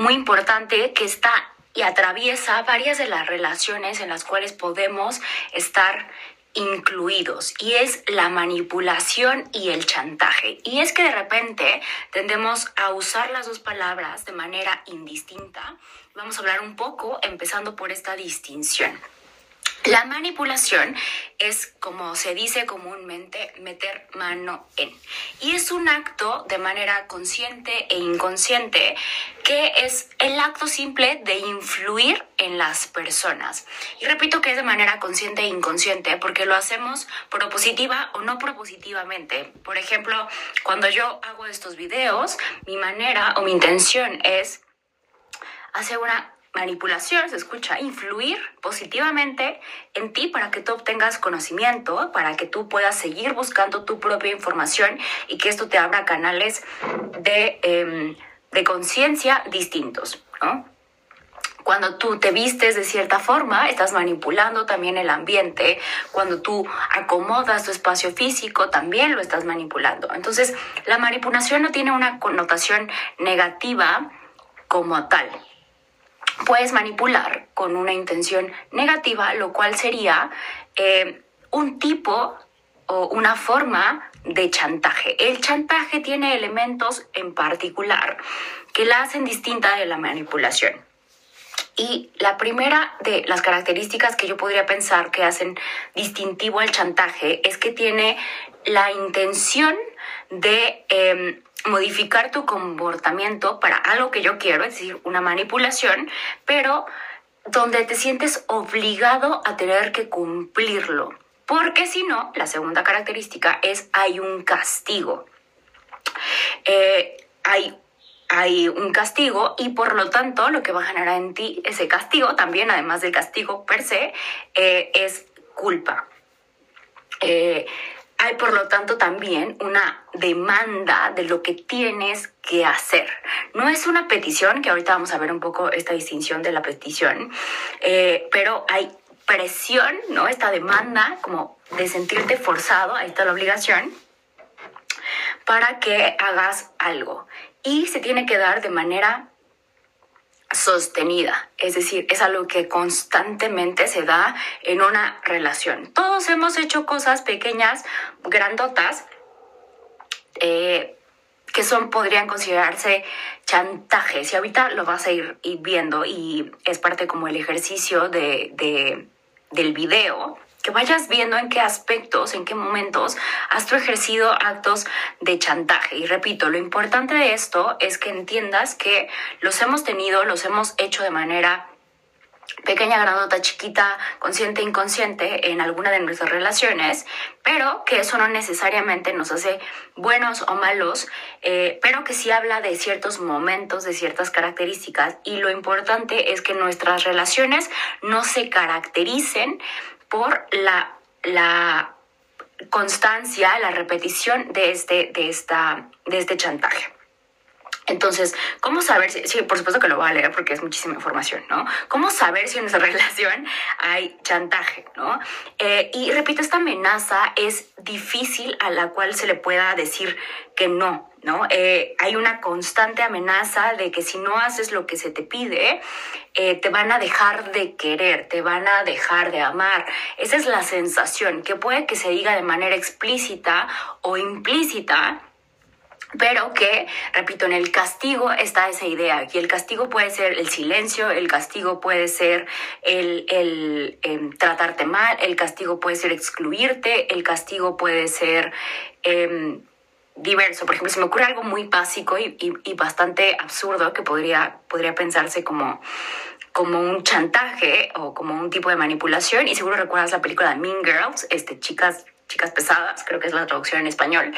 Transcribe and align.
Muy 0.00 0.14
importante 0.14 0.92
que 0.92 1.04
está 1.04 1.32
y 1.74 1.82
atraviesa 1.82 2.62
varias 2.62 2.98
de 2.98 3.06
las 3.06 3.26
relaciones 3.26 4.00
en 4.00 4.08
las 4.08 4.24
cuales 4.24 4.52
podemos 4.52 5.20
estar 5.52 6.10
incluidos 6.54 7.54
y 7.60 7.74
es 7.74 8.02
la 8.08 8.28
manipulación 8.28 9.48
y 9.52 9.70
el 9.70 9.86
chantaje. 9.86 10.58
Y 10.64 10.80
es 10.80 10.92
que 10.92 11.04
de 11.04 11.12
repente 11.12 11.80
tendemos 12.12 12.72
a 12.76 12.92
usar 12.92 13.30
las 13.30 13.46
dos 13.46 13.60
palabras 13.60 14.24
de 14.24 14.32
manera 14.32 14.82
indistinta. 14.86 15.76
Vamos 16.14 16.36
a 16.36 16.40
hablar 16.40 16.62
un 16.62 16.74
poco 16.74 17.20
empezando 17.22 17.76
por 17.76 17.92
esta 17.92 18.16
distinción. 18.16 18.98
La 19.84 20.04
manipulación 20.04 20.94
es, 21.38 21.68
como 21.80 22.14
se 22.14 22.34
dice 22.34 22.66
comúnmente, 22.66 23.54
meter 23.60 24.08
mano 24.14 24.68
en. 24.76 24.94
Y 25.40 25.52
es 25.52 25.70
un 25.70 25.88
acto 25.88 26.44
de 26.48 26.58
manera 26.58 27.06
consciente 27.06 27.86
e 27.88 27.96
inconsciente 27.96 28.94
que 29.42 29.72
es 29.78 30.10
el 30.18 30.38
acto 30.38 30.66
simple 30.66 31.22
de 31.24 31.38
influir 31.38 32.22
en 32.36 32.58
las 32.58 32.88
personas. 32.88 33.66
Y 34.00 34.04
repito 34.04 34.42
que 34.42 34.50
es 34.50 34.56
de 34.56 34.62
manera 34.62 35.00
consciente 35.00 35.42
e 35.42 35.46
inconsciente 35.46 36.18
porque 36.18 36.44
lo 36.44 36.54
hacemos 36.54 37.08
propositiva 37.30 38.10
o 38.12 38.20
no 38.20 38.38
propositivamente. 38.38 39.44
Por 39.64 39.78
ejemplo, 39.78 40.28
cuando 40.62 40.90
yo 40.90 41.20
hago 41.22 41.46
estos 41.46 41.76
videos, 41.76 42.36
mi 42.66 42.76
manera 42.76 43.32
o 43.38 43.42
mi 43.42 43.52
intención 43.52 44.20
es 44.24 44.60
hacer 45.72 45.96
una 45.98 46.34
manipulación, 46.54 47.28
se 47.30 47.36
escucha, 47.36 47.78
influir 47.80 48.38
positivamente 48.60 49.60
en 49.94 50.12
ti 50.12 50.28
para 50.28 50.50
que 50.50 50.60
tú 50.60 50.72
obtengas 50.72 51.18
conocimiento, 51.18 52.10
para 52.12 52.36
que 52.36 52.46
tú 52.46 52.68
puedas 52.68 52.96
seguir 52.96 53.34
buscando 53.34 53.84
tu 53.84 54.00
propia 54.00 54.32
información 54.32 54.98
y 55.28 55.38
que 55.38 55.48
esto 55.48 55.68
te 55.68 55.78
abra 55.78 56.04
canales 56.04 56.64
de, 57.20 57.60
em, 57.62 58.16
de 58.50 58.64
conciencia 58.64 59.44
distintos, 59.50 60.24
¿no? 60.42 60.64
Cuando 61.62 61.98
tú 61.98 62.18
te 62.18 62.32
vistes 62.32 62.74
de 62.74 62.82
cierta 62.82 63.20
forma, 63.20 63.68
estás 63.68 63.92
manipulando 63.92 64.66
también 64.66 64.96
el 64.96 65.10
ambiente. 65.10 65.78
Cuando 66.10 66.40
tú 66.42 66.66
acomodas 66.90 67.64
tu 67.64 67.70
espacio 67.70 68.12
físico, 68.12 68.70
también 68.70 69.14
lo 69.14 69.20
estás 69.20 69.44
manipulando. 69.44 70.08
Entonces, 70.12 70.54
la 70.86 70.98
manipulación 70.98 71.62
no 71.62 71.70
tiene 71.70 71.92
una 71.92 72.18
connotación 72.18 72.90
negativa 73.18 74.10
como 74.68 75.06
tal 75.06 75.30
puedes 76.46 76.72
manipular 76.72 77.46
con 77.54 77.76
una 77.76 77.92
intención 77.92 78.52
negativa, 78.72 79.34
lo 79.34 79.52
cual 79.52 79.76
sería 79.76 80.30
eh, 80.76 81.22
un 81.50 81.78
tipo 81.78 82.36
o 82.86 83.06
una 83.08 83.36
forma 83.36 84.10
de 84.24 84.50
chantaje. 84.50 85.16
El 85.28 85.40
chantaje 85.40 86.00
tiene 86.00 86.34
elementos 86.34 87.06
en 87.14 87.34
particular 87.34 88.18
que 88.72 88.84
la 88.84 89.02
hacen 89.02 89.24
distinta 89.24 89.76
de 89.76 89.86
la 89.86 89.96
manipulación. 89.96 90.74
Y 91.76 92.10
la 92.18 92.36
primera 92.36 92.94
de 93.00 93.24
las 93.26 93.42
características 93.42 94.16
que 94.16 94.26
yo 94.26 94.36
podría 94.36 94.66
pensar 94.66 95.10
que 95.10 95.24
hacen 95.24 95.58
distintivo 95.94 96.60
al 96.60 96.70
chantaje 96.70 97.46
es 97.48 97.56
que 97.56 97.70
tiene 97.70 98.18
la 98.66 98.92
intención 98.92 99.76
de 100.30 100.84
em, 100.88 101.42
modificar 101.66 102.30
tu 102.30 102.46
comportamiento 102.46 103.60
para 103.60 103.76
algo 103.76 104.10
que 104.10 104.22
yo 104.22 104.38
quiero, 104.38 104.64
es 104.64 104.74
decir, 104.74 105.00
una 105.04 105.20
manipulación, 105.20 106.10
pero 106.44 106.86
donde 107.46 107.84
te 107.84 107.94
sientes 107.94 108.44
obligado 108.46 109.42
a 109.44 109.56
tener 109.56 109.92
que 109.92 110.08
cumplirlo. 110.08 111.12
Porque 111.46 111.86
si 111.86 112.04
no, 112.04 112.32
la 112.36 112.46
segunda 112.46 112.84
característica 112.84 113.58
es 113.62 113.88
hay 113.92 114.20
un 114.20 114.44
castigo. 114.44 115.26
Eh, 116.64 117.16
hay, 117.42 117.76
hay 118.28 118.68
un 118.68 118.92
castigo 118.92 119.56
y 119.58 119.70
por 119.70 119.94
lo 119.94 120.10
tanto 120.10 120.50
lo 120.50 120.62
que 120.62 120.72
va 120.72 120.82
a 120.82 120.86
generar 120.86 121.16
en 121.16 121.34
ti 121.34 121.60
ese 121.64 121.88
castigo, 121.88 122.36
también 122.36 122.70
además 122.70 123.00
del 123.00 123.10
castigo 123.10 123.66
per 123.66 123.82
se, 123.82 124.12
eh, 124.54 124.92
es 124.94 125.26
culpa. 125.54 126.06
Eh, 127.20 127.66
hay 128.22 128.34
por 128.34 128.52
lo 128.52 128.68
tanto 128.68 128.98
también 128.98 129.56
una 129.60 130.04
demanda 130.12 131.10
de 131.16 131.24
lo 131.24 131.42
que 131.42 131.54
tienes 131.54 132.28
que 132.42 132.66
hacer. 132.66 133.08
No 133.54 133.66
es 133.68 133.86
una 133.86 134.08
petición, 134.08 134.60
que 134.60 134.68
ahorita 134.68 134.92
vamos 134.92 135.12
a 135.12 135.18
ver 135.18 135.32
un 135.32 135.40
poco 135.40 135.70
esta 135.72 135.94
distinción 135.94 136.42
de 136.42 136.52
la 136.52 136.60
petición, 136.60 137.32
eh, 137.80 138.28
pero 138.30 138.66
hay 138.68 138.94
presión, 139.24 139.98
¿no? 140.10 140.28
Esta 140.28 140.50
demanda 140.50 141.16
como 141.22 141.58
de 141.78 141.88
sentirte 141.88 142.36
forzado, 142.36 142.94
ahí 142.94 143.06
está 143.06 143.24
la 143.24 143.32
obligación, 143.32 143.90
para 145.46 145.80
que 145.80 146.14
hagas 146.18 146.72
algo. 146.78 147.26
Y 147.62 147.86
se 147.86 148.00
tiene 148.00 148.26
que 148.26 148.36
dar 148.36 148.60
de 148.60 148.68
manera 148.68 149.29
sostenida, 150.52 151.48
es 151.58 151.74
decir, 151.74 152.06
es 152.10 152.22
algo 152.22 152.46
que 152.46 152.68
constantemente 152.68 153.86
se 153.86 154.02
da 154.02 154.34
en 154.62 154.82
una 154.82 155.20
relación. 155.24 155.92
Todos 155.92 156.28
hemos 156.28 156.58
hecho 156.58 156.86
cosas 156.86 157.22
pequeñas, 157.22 157.84
grandotas, 158.24 159.06
eh, 160.40 160.96
que 161.52 161.64
son, 161.64 161.90
podrían 161.90 162.26
considerarse 162.26 163.04
chantajes. 163.44 164.32
Y 164.32 164.36
ahorita 164.36 164.70
lo 164.70 164.84
vas 164.84 165.06
a 165.06 165.12
ir, 165.12 165.38
viendo 165.60 166.04
y 166.04 166.52
es 166.64 166.78
parte 166.78 167.06
como 167.06 167.28
el 167.28 167.36
ejercicio 167.36 168.08
de, 168.08 168.50
de, 168.54 169.08
del 169.50 169.72
video 169.72 170.38
que 170.62 170.70
vayas 170.70 171.08
viendo 171.08 171.36
en 171.36 171.48
qué 171.48 171.60
aspectos, 171.60 172.34
en 172.34 172.44
qué 172.44 172.54
momentos 172.54 173.16
has 173.48 173.66
tú 173.66 173.76
ejercido 173.76 174.30
actos 174.32 174.86
de 175.20 175.38
chantaje. 175.38 175.96
Y 175.96 176.06
repito, 176.06 176.50
lo 176.50 176.58
importante 176.58 177.14
de 177.14 177.34
esto 177.34 177.76
es 177.80 177.98
que 177.98 178.10
entiendas 178.10 178.74
que 178.74 179.08
los 179.40 179.60
hemos 179.62 179.84
tenido, 179.84 180.24
los 180.24 180.44
hemos 180.44 180.74
hecho 180.78 181.02
de 181.02 181.10
manera 181.10 181.66
pequeña, 182.64 183.00
grandota, 183.00 183.40
chiquita, 183.40 183.98
consciente, 184.18 184.62
inconsciente 184.62 185.50
en 185.50 185.60
alguna 185.60 185.90
de 185.90 186.00
nuestras 186.00 186.30
relaciones, 186.30 187.06
pero 187.42 187.84
que 187.84 188.00
eso 188.00 188.18
no 188.18 188.28
necesariamente 188.28 189.12
nos 189.12 189.32
hace 189.32 189.60
buenos 189.96 190.42
o 190.42 190.54
malos, 190.54 191.08
eh, 191.42 191.78
pero 191.82 192.04
que 192.04 192.12
sí 192.12 192.30
habla 192.30 192.60
de 192.60 192.76
ciertos 192.76 193.20
momentos, 193.20 193.84
de 193.84 193.92
ciertas 193.92 194.30
características 194.30 195.16
y 195.24 195.36
lo 195.36 195.50
importante 195.50 196.32
es 196.32 196.42
que 196.42 196.54
nuestras 196.54 197.04
relaciones 197.04 197.70
no 198.02 198.24
se 198.24 198.50
caractericen 198.50 199.60
por 200.10 200.46
la, 200.52 200.96
la 201.22 201.94
constancia, 202.68 203.58
la 203.60 203.70
repetición 203.70 204.52
de 204.52 204.72
este, 204.72 205.10
de 205.14 205.30
esta, 205.30 205.88
de 206.06 206.18
este 206.18 206.36
chantaje. 206.36 206.92
Entonces, 207.90 208.36
¿cómo 208.60 208.82
saber 208.82 209.10
si, 209.10 209.42
por 209.42 209.58
supuesto 209.58 209.80
que 209.80 209.88
lo 209.88 209.96
voy 209.96 210.08
a 210.08 210.14
leer 210.14 210.30
porque 210.30 210.52
es 210.54 210.62
muchísima 210.62 210.94
información, 210.94 211.42
¿no? 211.50 211.66
¿Cómo 211.88 212.10
saber 212.10 212.46
si 212.48 212.58
en 212.58 212.64
nuestra 212.64 212.80
relación 212.86 213.46
hay 213.78 214.16
chantaje, 214.22 214.84
¿no? 214.96 215.18
Eh, 215.58 215.90
y 215.92 216.12
repito, 216.12 216.40
esta 216.40 216.58
amenaza 216.58 217.32
es 217.36 217.70
difícil 217.82 218.56
a 218.60 218.70
la 218.70 218.90
cual 218.90 219.14
se 219.14 219.26
le 219.26 219.34
pueda 219.34 219.74
decir 219.74 220.16
que 220.54 220.68
no, 220.68 221.10
¿no? 221.22 221.46
Eh, 221.50 221.96
hay 221.98 222.14
una 222.14 222.40
constante 222.40 223.02
amenaza 223.02 223.74
de 223.74 223.90
que 223.90 224.02
si 224.02 224.18
no 224.18 224.36
haces 224.36 224.70
lo 224.70 224.86
que 224.86 224.96
se 224.96 225.10
te 225.10 225.22
pide, 225.22 225.80
eh, 226.34 226.54
te 226.56 226.68
van 226.68 226.92
a 226.92 227.00
dejar 227.00 227.50
de 227.50 227.74
querer, 227.74 228.28
te 228.28 228.40
van 228.40 228.68
a 228.68 228.84
dejar 228.84 229.32
de 229.32 229.40
amar. 229.40 229.84
Esa 230.16 230.36
es 230.36 230.46
la 230.46 230.62
sensación 230.62 231.42
que 231.42 231.56
puede 231.56 231.86
que 231.86 231.96
se 231.96 232.10
diga 232.10 232.36
de 232.36 232.42
manera 232.42 232.76
explícita 232.76 233.66
o 234.02 234.16
implícita 234.16 235.22
pero 236.18 236.52
que, 236.54 236.86
repito, 237.12 237.46
en 237.46 237.52
el 237.52 237.70
castigo 237.70 238.32
está 238.32 238.68
esa 238.68 238.86
idea, 238.86 239.26
y 239.32 239.38
el 239.38 239.48
castigo 239.48 239.88
puede 239.88 240.10
ser 240.10 240.38
el 240.38 240.48
silencio, 240.48 241.10
el 241.10 241.28
castigo 241.28 241.80
puede 241.80 242.08
ser 242.08 242.46
el, 242.82 243.26
el, 243.28 243.98
em, 244.02 244.32
tratarte 244.36 244.86
mal, 244.86 245.18
el 245.20 245.36
castigo 245.36 245.78
puede 245.78 245.96
ser 245.96 246.12
excluirte, 246.12 247.12
el 247.12 247.22
castigo 247.22 247.76
puede 247.76 248.08
ser 248.08 248.52
em, 249.02 249.62
diverso. 250.16 250.66
Por 250.66 250.74
ejemplo, 250.74 250.92
se 250.92 251.00
me 251.00 251.06
ocurre 251.06 251.24
algo 251.24 251.42
muy 251.42 251.64
básico 251.64 252.18
y, 252.18 252.36
y, 252.38 252.74
bastante 252.74 253.36
absurdo 253.38 253.92
que 253.92 254.02
podría, 254.02 254.58
podría 254.68 254.94
pensarse 254.94 255.44
como 255.44 255.80
como 256.52 256.80
un 256.80 257.04
chantaje 257.04 257.92
o 257.94 258.12
como 258.12 258.34
un 258.34 258.50
tipo 258.50 258.70
de 258.70 258.76
manipulación 258.76 259.46
y 259.46 259.54
seguro 259.54 259.76
recuerdas 259.76 260.10
la 260.10 260.20
película 260.20 260.56
Mean 260.56 260.84
Girls, 260.84 261.28
este, 261.30 261.60
chicas 261.60 262.04
chicas 262.30 262.52
pesadas, 262.52 263.04
creo 263.04 263.20
que 263.20 263.26
es 263.26 263.34
la 263.34 263.46
traducción 263.46 263.80
en 263.82 263.88
español, 263.88 264.32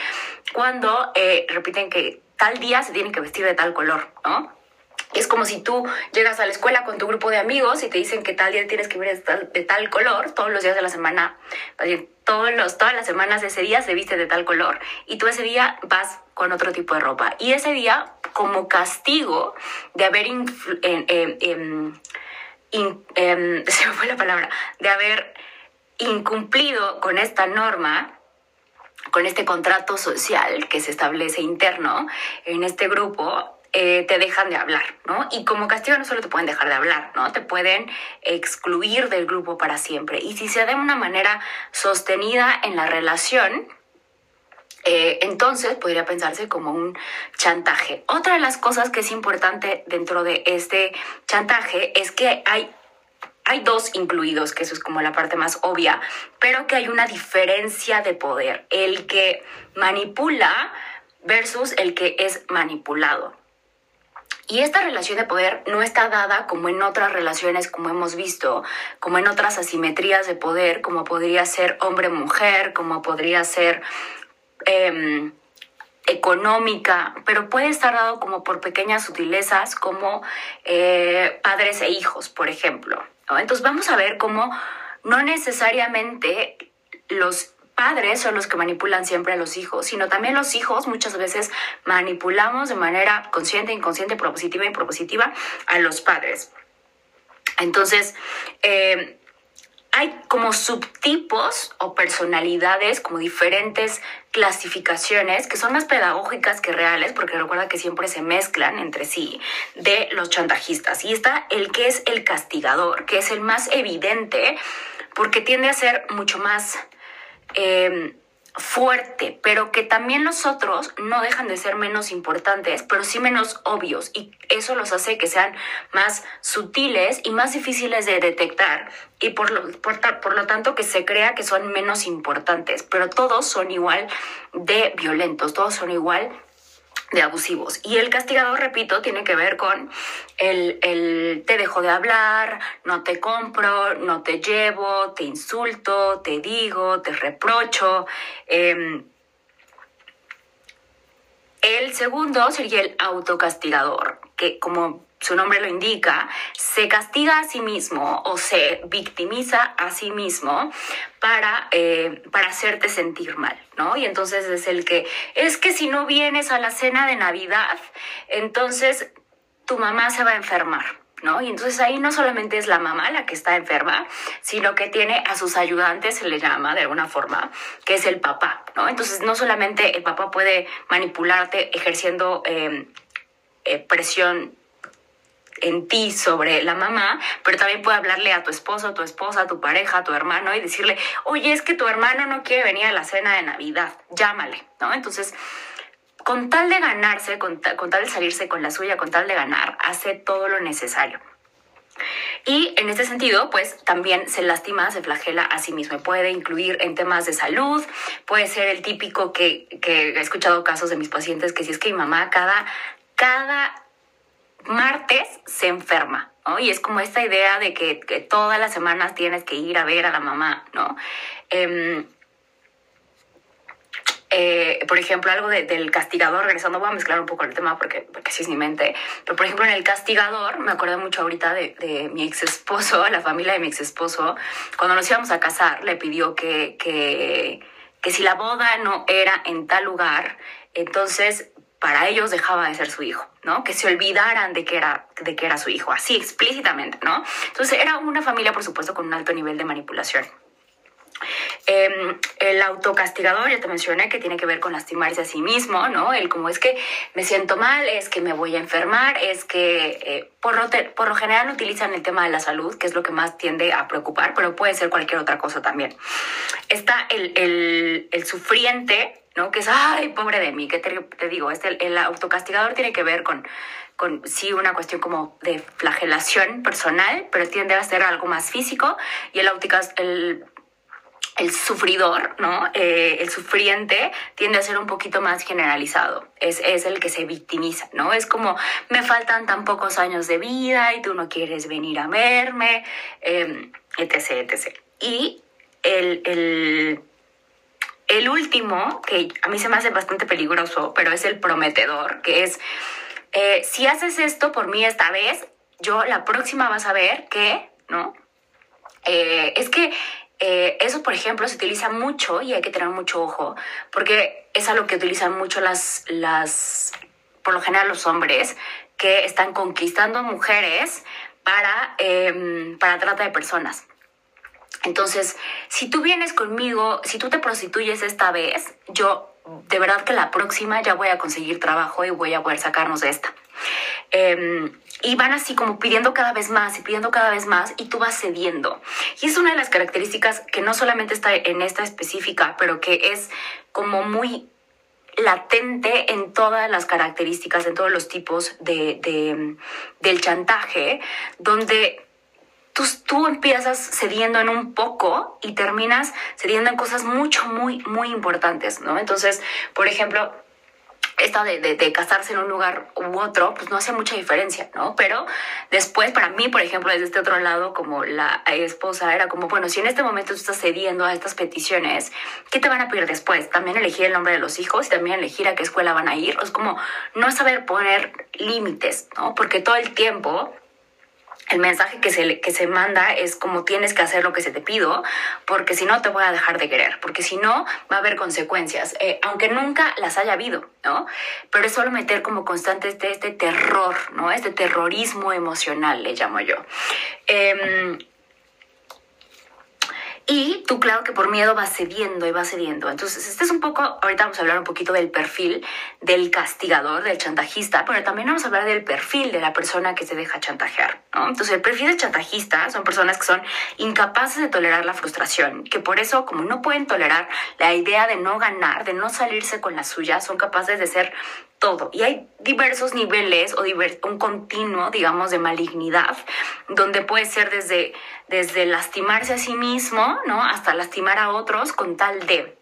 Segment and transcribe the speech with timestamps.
[0.53, 4.51] cuando eh, repiten que tal día se tienen que vestir de tal color, ¿no?
[5.15, 7.99] Es como si tú llegas a la escuela con tu grupo de amigos y te
[7.99, 9.23] dicen que tal día tienes que ir
[9.53, 11.37] de tal, color, todos los días de la semana,
[12.25, 15.43] todos todas las semanas de ese día se viste de tal color y tú ese
[15.43, 17.37] día vas con otro tipo de ropa.
[17.39, 19.55] Y ese día, como castigo
[19.93, 21.93] de haber, em,
[23.67, 24.49] se me fue la palabra,
[24.81, 25.35] de haber
[26.03, 28.19] incumplido con esta norma,
[29.11, 32.07] con este contrato social que se establece interno
[32.45, 35.29] en este grupo, eh, te dejan de hablar, ¿no?
[35.31, 37.33] Y como castigo no solo te pueden dejar de hablar, ¿no?
[37.33, 37.91] Te pueden
[38.21, 40.19] excluir del grupo para siempre.
[40.19, 41.41] Y si se da de una manera
[41.71, 43.67] sostenida en la relación,
[44.85, 46.99] eh, entonces podría pensarse como un
[47.39, 48.05] chantaje.
[48.09, 50.93] Otra de las cosas que es importante dentro de este
[51.27, 52.71] chantaje es que hay
[53.45, 56.01] hay dos incluidos, que eso es como la parte más obvia,
[56.39, 58.67] pero que hay una diferencia de poder.
[58.71, 59.43] El que
[59.75, 60.73] manipula
[61.25, 63.35] versus el que es manipulado.
[64.49, 68.65] Y esta relación de poder no está dada como en otras relaciones, como hemos visto,
[69.01, 73.83] como en otras asimetrías de poder, como podría ser hombre-mujer, como podría ser
[74.67, 75.33] em,
[76.07, 80.23] económica, pero puede estar dado como por pequeñas sutilezas, como
[80.65, 83.03] eh, padres e hijos, por ejemplo.
[83.39, 84.51] Entonces vamos a ver cómo
[85.05, 86.73] no necesariamente
[87.09, 91.17] los padres son los que manipulan siempre a los hijos, sino también los hijos muchas
[91.17, 91.51] veces
[91.85, 95.33] manipulamos de manera consciente, inconsciente, propositiva y propositiva
[95.67, 96.53] a los padres.
[97.59, 98.15] Entonces,
[98.63, 99.19] eh,
[99.93, 104.01] hay como subtipos o personalidades, como diferentes
[104.31, 109.41] clasificaciones que son más pedagógicas que reales, porque recuerda que siempre se mezclan entre sí
[109.75, 111.05] de los chantajistas.
[111.05, 114.59] Y está el que es el castigador, que es el más evidente,
[115.15, 116.79] porque tiende a ser mucho más
[117.55, 118.15] Em,
[118.55, 123.61] fuerte, pero que también los otros no dejan de ser menos importantes, pero sí menos
[123.65, 125.55] obvios y eso los hace que sean
[125.93, 128.91] más sutiles y más difíciles de detectar
[129.21, 133.47] y por lo, por lo tanto que se crea que son menos importantes, pero todos
[133.47, 134.07] son igual
[134.53, 136.31] de violentos, todos son igual
[137.13, 137.81] de abusivos.
[137.85, 139.91] Y el castigador, repito, tiene que ver con
[140.39, 147.03] el, te dejo de hablar, no te compro, no te llevo, te insulto, te digo,
[147.03, 148.07] te reprocho.
[148.47, 149.05] Em,
[151.61, 157.61] el segundo sería el autocastigador, que como su nombre lo indica, se castiga a sí
[157.61, 160.73] mismo o se victimiza a sí mismo
[161.21, 163.97] para, eh, para hacerte sentir mal, ¿no?
[163.97, 167.79] Y entonces es el que, es que si no vienes a la cena de Navidad,
[168.29, 169.13] entonces
[169.65, 170.85] tu mamá se va a enfermar.
[171.23, 171.41] ¿No?
[171.41, 174.09] Y entonces ahí no solamente es la mamá la que está enferma,
[174.41, 177.53] sino que tiene a sus ayudantes, se le llama de alguna forma,
[177.85, 178.89] que es el papá, ¿no?
[178.89, 182.89] Entonces no solamente el papá puede manipularte ejerciendo eh,
[183.65, 184.57] eh, presión
[185.61, 189.43] en ti sobre la mamá, pero también puede hablarle a tu esposo, a tu esposa,
[189.43, 192.65] a tu pareja, a tu hermano y decirle, oye, es que tu hermano no quiere
[192.65, 194.93] venir a la cena de Navidad, llámale, ¿no?
[194.93, 195.35] Entonces,
[196.25, 199.35] con tal de ganarse, con, con tal de salirse con la suya, con tal de
[199.35, 201.21] ganar, hace todo lo necesario.
[202.45, 205.99] Y en este sentido, pues también se lastima, se flagela a sí mismo.
[205.99, 207.85] Puede incluir en temas de salud,
[208.27, 211.79] puede ser el típico que, que he escuchado casos de mis pacientes que si es
[211.79, 212.67] que mi mamá cada,
[213.15, 213.82] cada
[214.67, 216.59] martes se enferma, ¿no?
[216.59, 217.95] Y es como esta idea de que,
[218.29, 220.97] todas las semanas tienes que ir a ver a la mamá, ¿no?
[221.51, 222.07] Em,
[224.31, 228.01] eh, por ejemplo, algo del castigador, regresando, voy a mezclar un poco el tema porque,
[228.01, 231.53] porque así es mi mente, pero por ejemplo en el castigador, me acuerdo mucho ahorita
[231.53, 234.35] de, mi ex esposo, la familia de mi ex esposo,
[234.79, 239.67] cuando nos íbamos a casar, le pidió que, que si la boda no era en
[239.67, 240.39] tal lugar,
[240.73, 241.53] entonces
[241.83, 243.65] para ellos dejaba de ser su hijo, ¿no?
[243.65, 247.25] Que se olvidaran de que era, de que era su hijo, así explícitamente, ¿no?
[247.49, 250.25] Entonces era una familia, por supuesto, con un alto nivel de manipulación.
[251.67, 255.89] Em, el autocastigador, ya te mencioné, que tiene que ver con lastimarse a sí mismo,
[255.89, 256.13] ¿no?
[256.13, 256.79] El como es que
[257.15, 261.09] me siento mal, es que me voy a enfermar, es que eh, por, lo por,
[261.09, 263.89] lo general utilizan el tema de la salud, que es lo que más tiende a
[263.89, 265.97] preocupar, pero puede ser cualquier otra cosa también.
[266.69, 269.51] Está el, el, el sufriente, ¿no?
[269.51, 273.23] Que es, ay, pobre de mí, que te, digo, este, el autocastigador tiene que ver
[273.23, 273.47] con,
[273.97, 278.97] con, sí, una cuestión como de flagelación personal, pero tiende a ser algo más físico,
[279.33, 279.51] y el,
[279.97, 280.45] el,
[281.37, 282.67] el sufridor, ¿no?
[282.75, 287.25] Eh, el sufriente tiende a ser un poquito más generalizado, es, es, el que se
[287.25, 288.13] victimiza, ¿no?
[288.13, 288.57] Es como,
[288.91, 292.85] me faltan tan pocos años de vida y tú no quieres venir a verme,
[293.23, 294.79] eh, etc., etc.
[295.01, 295.43] Y
[295.83, 297.03] el,
[298.13, 302.45] el último, que a mí se me hace bastante peligroso, pero es el prometedor, que
[302.45, 302.61] es,
[303.33, 305.47] eh, si haces esto por mí esta vez,
[305.81, 308.15] yo la próxima vas a ver que, ¿no?
[309.07, 309.93] Eh, es que
[310.41, 313.57] eh, eso, por ejemplo, se utiliza mucho y hay que tener mucho ojo,
[313.91, 316.93] porque es algo que utilizan mucho las, las,
[317.43, 318.59] por lo general los hombres,
[318.99, 321.03] que están conquistando mujeres
[321.43, 323.87] para, em, para trata de personas.
[324.85, 325.37] Entonces,
[325.69, 329.29] si tú vienes conmigo, si tú te prostituyes esta vez, yo
[329.69, 333.01] de verdad que la próxima ya voy a conseguir trabajo y voy a poder sacarnos
[333.01, 333.35] de esta.
[334.11, 337.87] Em, y van así como pidiendo cada vez más y pidiendo cada vez más y
[337.87, 338.81] tú vas cediendo.
[339.21, 343.13] Y es una de las características que no solamente está en esta específica, pero que
[343.13, 343.31] es
[343.73, 344.49] como muy
[345.17, 349.57] latente en todas las características, en todos los tipos de, de
[350.01, 351.01] del chantaje,
[351.39, 352.05] donde
[352.73, 358.11] entonces tú empiezas cediendo en un poco y terminas cediendo en cosas mucho, muy, muy
[358.11, 358.99] importantes, ¿no?
[358.99, 359.43] Entonces,
[359.75, 360.33] por ejemplo,
[361.19, 364.97] esta de, de, casarse en un lugar u otro, pues no hace mucha diferencia, ¿no?
[364.97, 365.27] Pero
[365.71, 369.69] después, para mí, por ejemplo, desde este otro lado, como la esposa, era como, bueno,
[369.69, 372.11] si en este momento tú estás cediendo a estas peticiones,
[372.51, 373.51] ¿qué te van a pedir después?
[373.51, 376.17] También elegir el nombre de los hijos y también elegir a qué escuela van a
[376.17, 376.39] ir.
[376.43, 376.79] Es como
[377.15, 379.35] no saber poner límites, ¿no?
[379.35, 380.55] Porque todo el tiempo
[381.51, 384.51] el mensaje que se, que se manda es como tienes que hacer lo que se
[384.51, 385.03] te pido,
[385.45, 388.17] porque si no te voy a dejar de querer, porque si no va a haber
[388.17, 391.07] consecuencias, eh, aunque nunca las haya habido, ¿no?
[391.51, 394.31] Pero es solo meter como constante este, este terror, ¿no?
[394.33, 396.57] Este terrorismo emocional, le llamo yo.
[397.27, 397.99] Eh,
[400.27, 402.91] y tú, claro que por miedo vas cediendo y vas cediendo.
[402.91, 405.65] Entonces, este es un poco, ahorita vamos a hablar un poquito del perfil
[406.01, 410.07] del castigador, del chantajista, pero también vamos a hablar del perfil de la persona que
[410.07, 411.03] se deja chantajear.
[411.15, 411.29] ¿no?
[411.29, 413.43] Entonces, el perfil del chantajista son personas que son
[413.79, 418.17] incapaces de tolerar la frustración, que por eso, como no pueden tolerar la idea de
[418.17, 421.13] no ganar, de no salirse con la suya, son capaces de ser
[421.63, 421.91] todo.
[421.93, 426.17] Y hay diversos niveles o un continuo, digamos, de malignidad,
[426.69, 427.95] donde puede ser desde,
[428.27, 430.43] desde lastimarse a sí mismo, ¿no?
[430.43, 432.59] Hasta lastimar a otros con tal de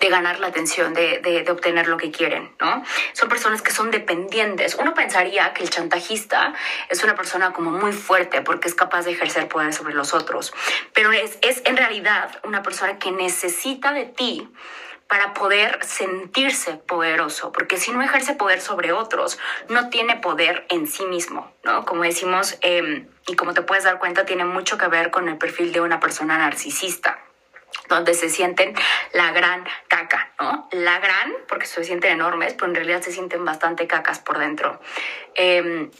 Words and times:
de 0.00 0.08
ganar 0.08 0.40
la 0.40 0.46
atención, 0.46 0.94
de, 0.94 1.18
de, 1.18 1.42
de, 1.42 1.50
obtener 1.50 1.86
lo 1.86 1.98
que 1.98 2.10
quieren, 2.10 2.50
¿no? 2.58 2.82
Son 3.12 3.28
personas 3.28 3.60
que 3.60 3.70
son 3.70 3.90
dependientes. 3.90 4.74
Uno 4.74 4.94
pensaría 4.94 5.52
que 5.52 5.62
el 5.62 5.68
chantajista 5.68 6.54
es 6.88 7.04
una 7.04 7.14
persona 7.14 7.52
como 7.52 7.70
muy 7.70 7.92
fuerte 7.92 8.40
porque 8.40 8.68
es 8.68 8.74
capaz 8.74 9.02
de 9.02 9.10
ejercer 9.10 9.48
poder 9.48 9.74
sobre 9.74 9.92
los 9.92 10.14
otros, 10.14 10.54
pero 10.94 11.12
es, 11.12 11.36
es 11.42 11.60
en 11.66 11.76
realidad 11.76 12.40
una 12.44 12.62
persona 12.62 12.98
que 12.98 13.12
necesita 13.12 13.92
de 13.92 14.06
ti 14.06 14.48
para 15.10 15.34
poder 15.34 15.84
sentirse 15.84 16.74
poderoso, 16.74 17.50
porque 17.50 17.78
si 17.78 17.90
no 17.90 18.00
ejerce 18.00 18.36
poder 18.36 18.60
sobre 18.60 18.92
otros, 18.92 19.40
no 19.68 19.90
tiene 19.90 20.14
poder 20.18 20.64
en 20.68 20.86
sí 20.86 21.04
mismo, 21.04 21.52
¿no? 21.64 21.84
Como 21.84 22.04
decimos, 22.04 22.56
em, 22.60 23.08
y 23.26 23.34
como 23.34 23.52
te 23.52 23.62
puedes 23.62 23.82
dar 23.82 23.98
cuenta, 23.98 24.24
tiene 24.24 24.44
mucho 24.44 24.78
que 24.78 24.86
ver 24.86 25.10
con 25.10 25.28
el 25.28 25.36
perfil 25.36 25.72
de 25.72 25.80
una 25.80 25.98
persona 25.98 26.38
narcisista 26.38 27.18
donde 27.88 28.14
se 28.14 28.28
sienten 28.28 28.72
la 29.12 29.32
gran 29.32 29.64
caca, 29.88 30.32
¿no? 30.38 30.68
La 30.70 31.00
gran, 31.00 31.34
porque 31.48 31.66
se 31.66 31.82
sienten 31.82 32.12
enormes, 32.12 32.54
pero 32.54 32.66
en 32.66 32.76
realidad 32.76 33.02
se 33.02 33.10
sienten 33.10 33.44
bastante 33.44 33.88
cacas 33.88 34.20
por 34.20 34.38
dentro. 34.38 34.80
Eh, 35.34 35.90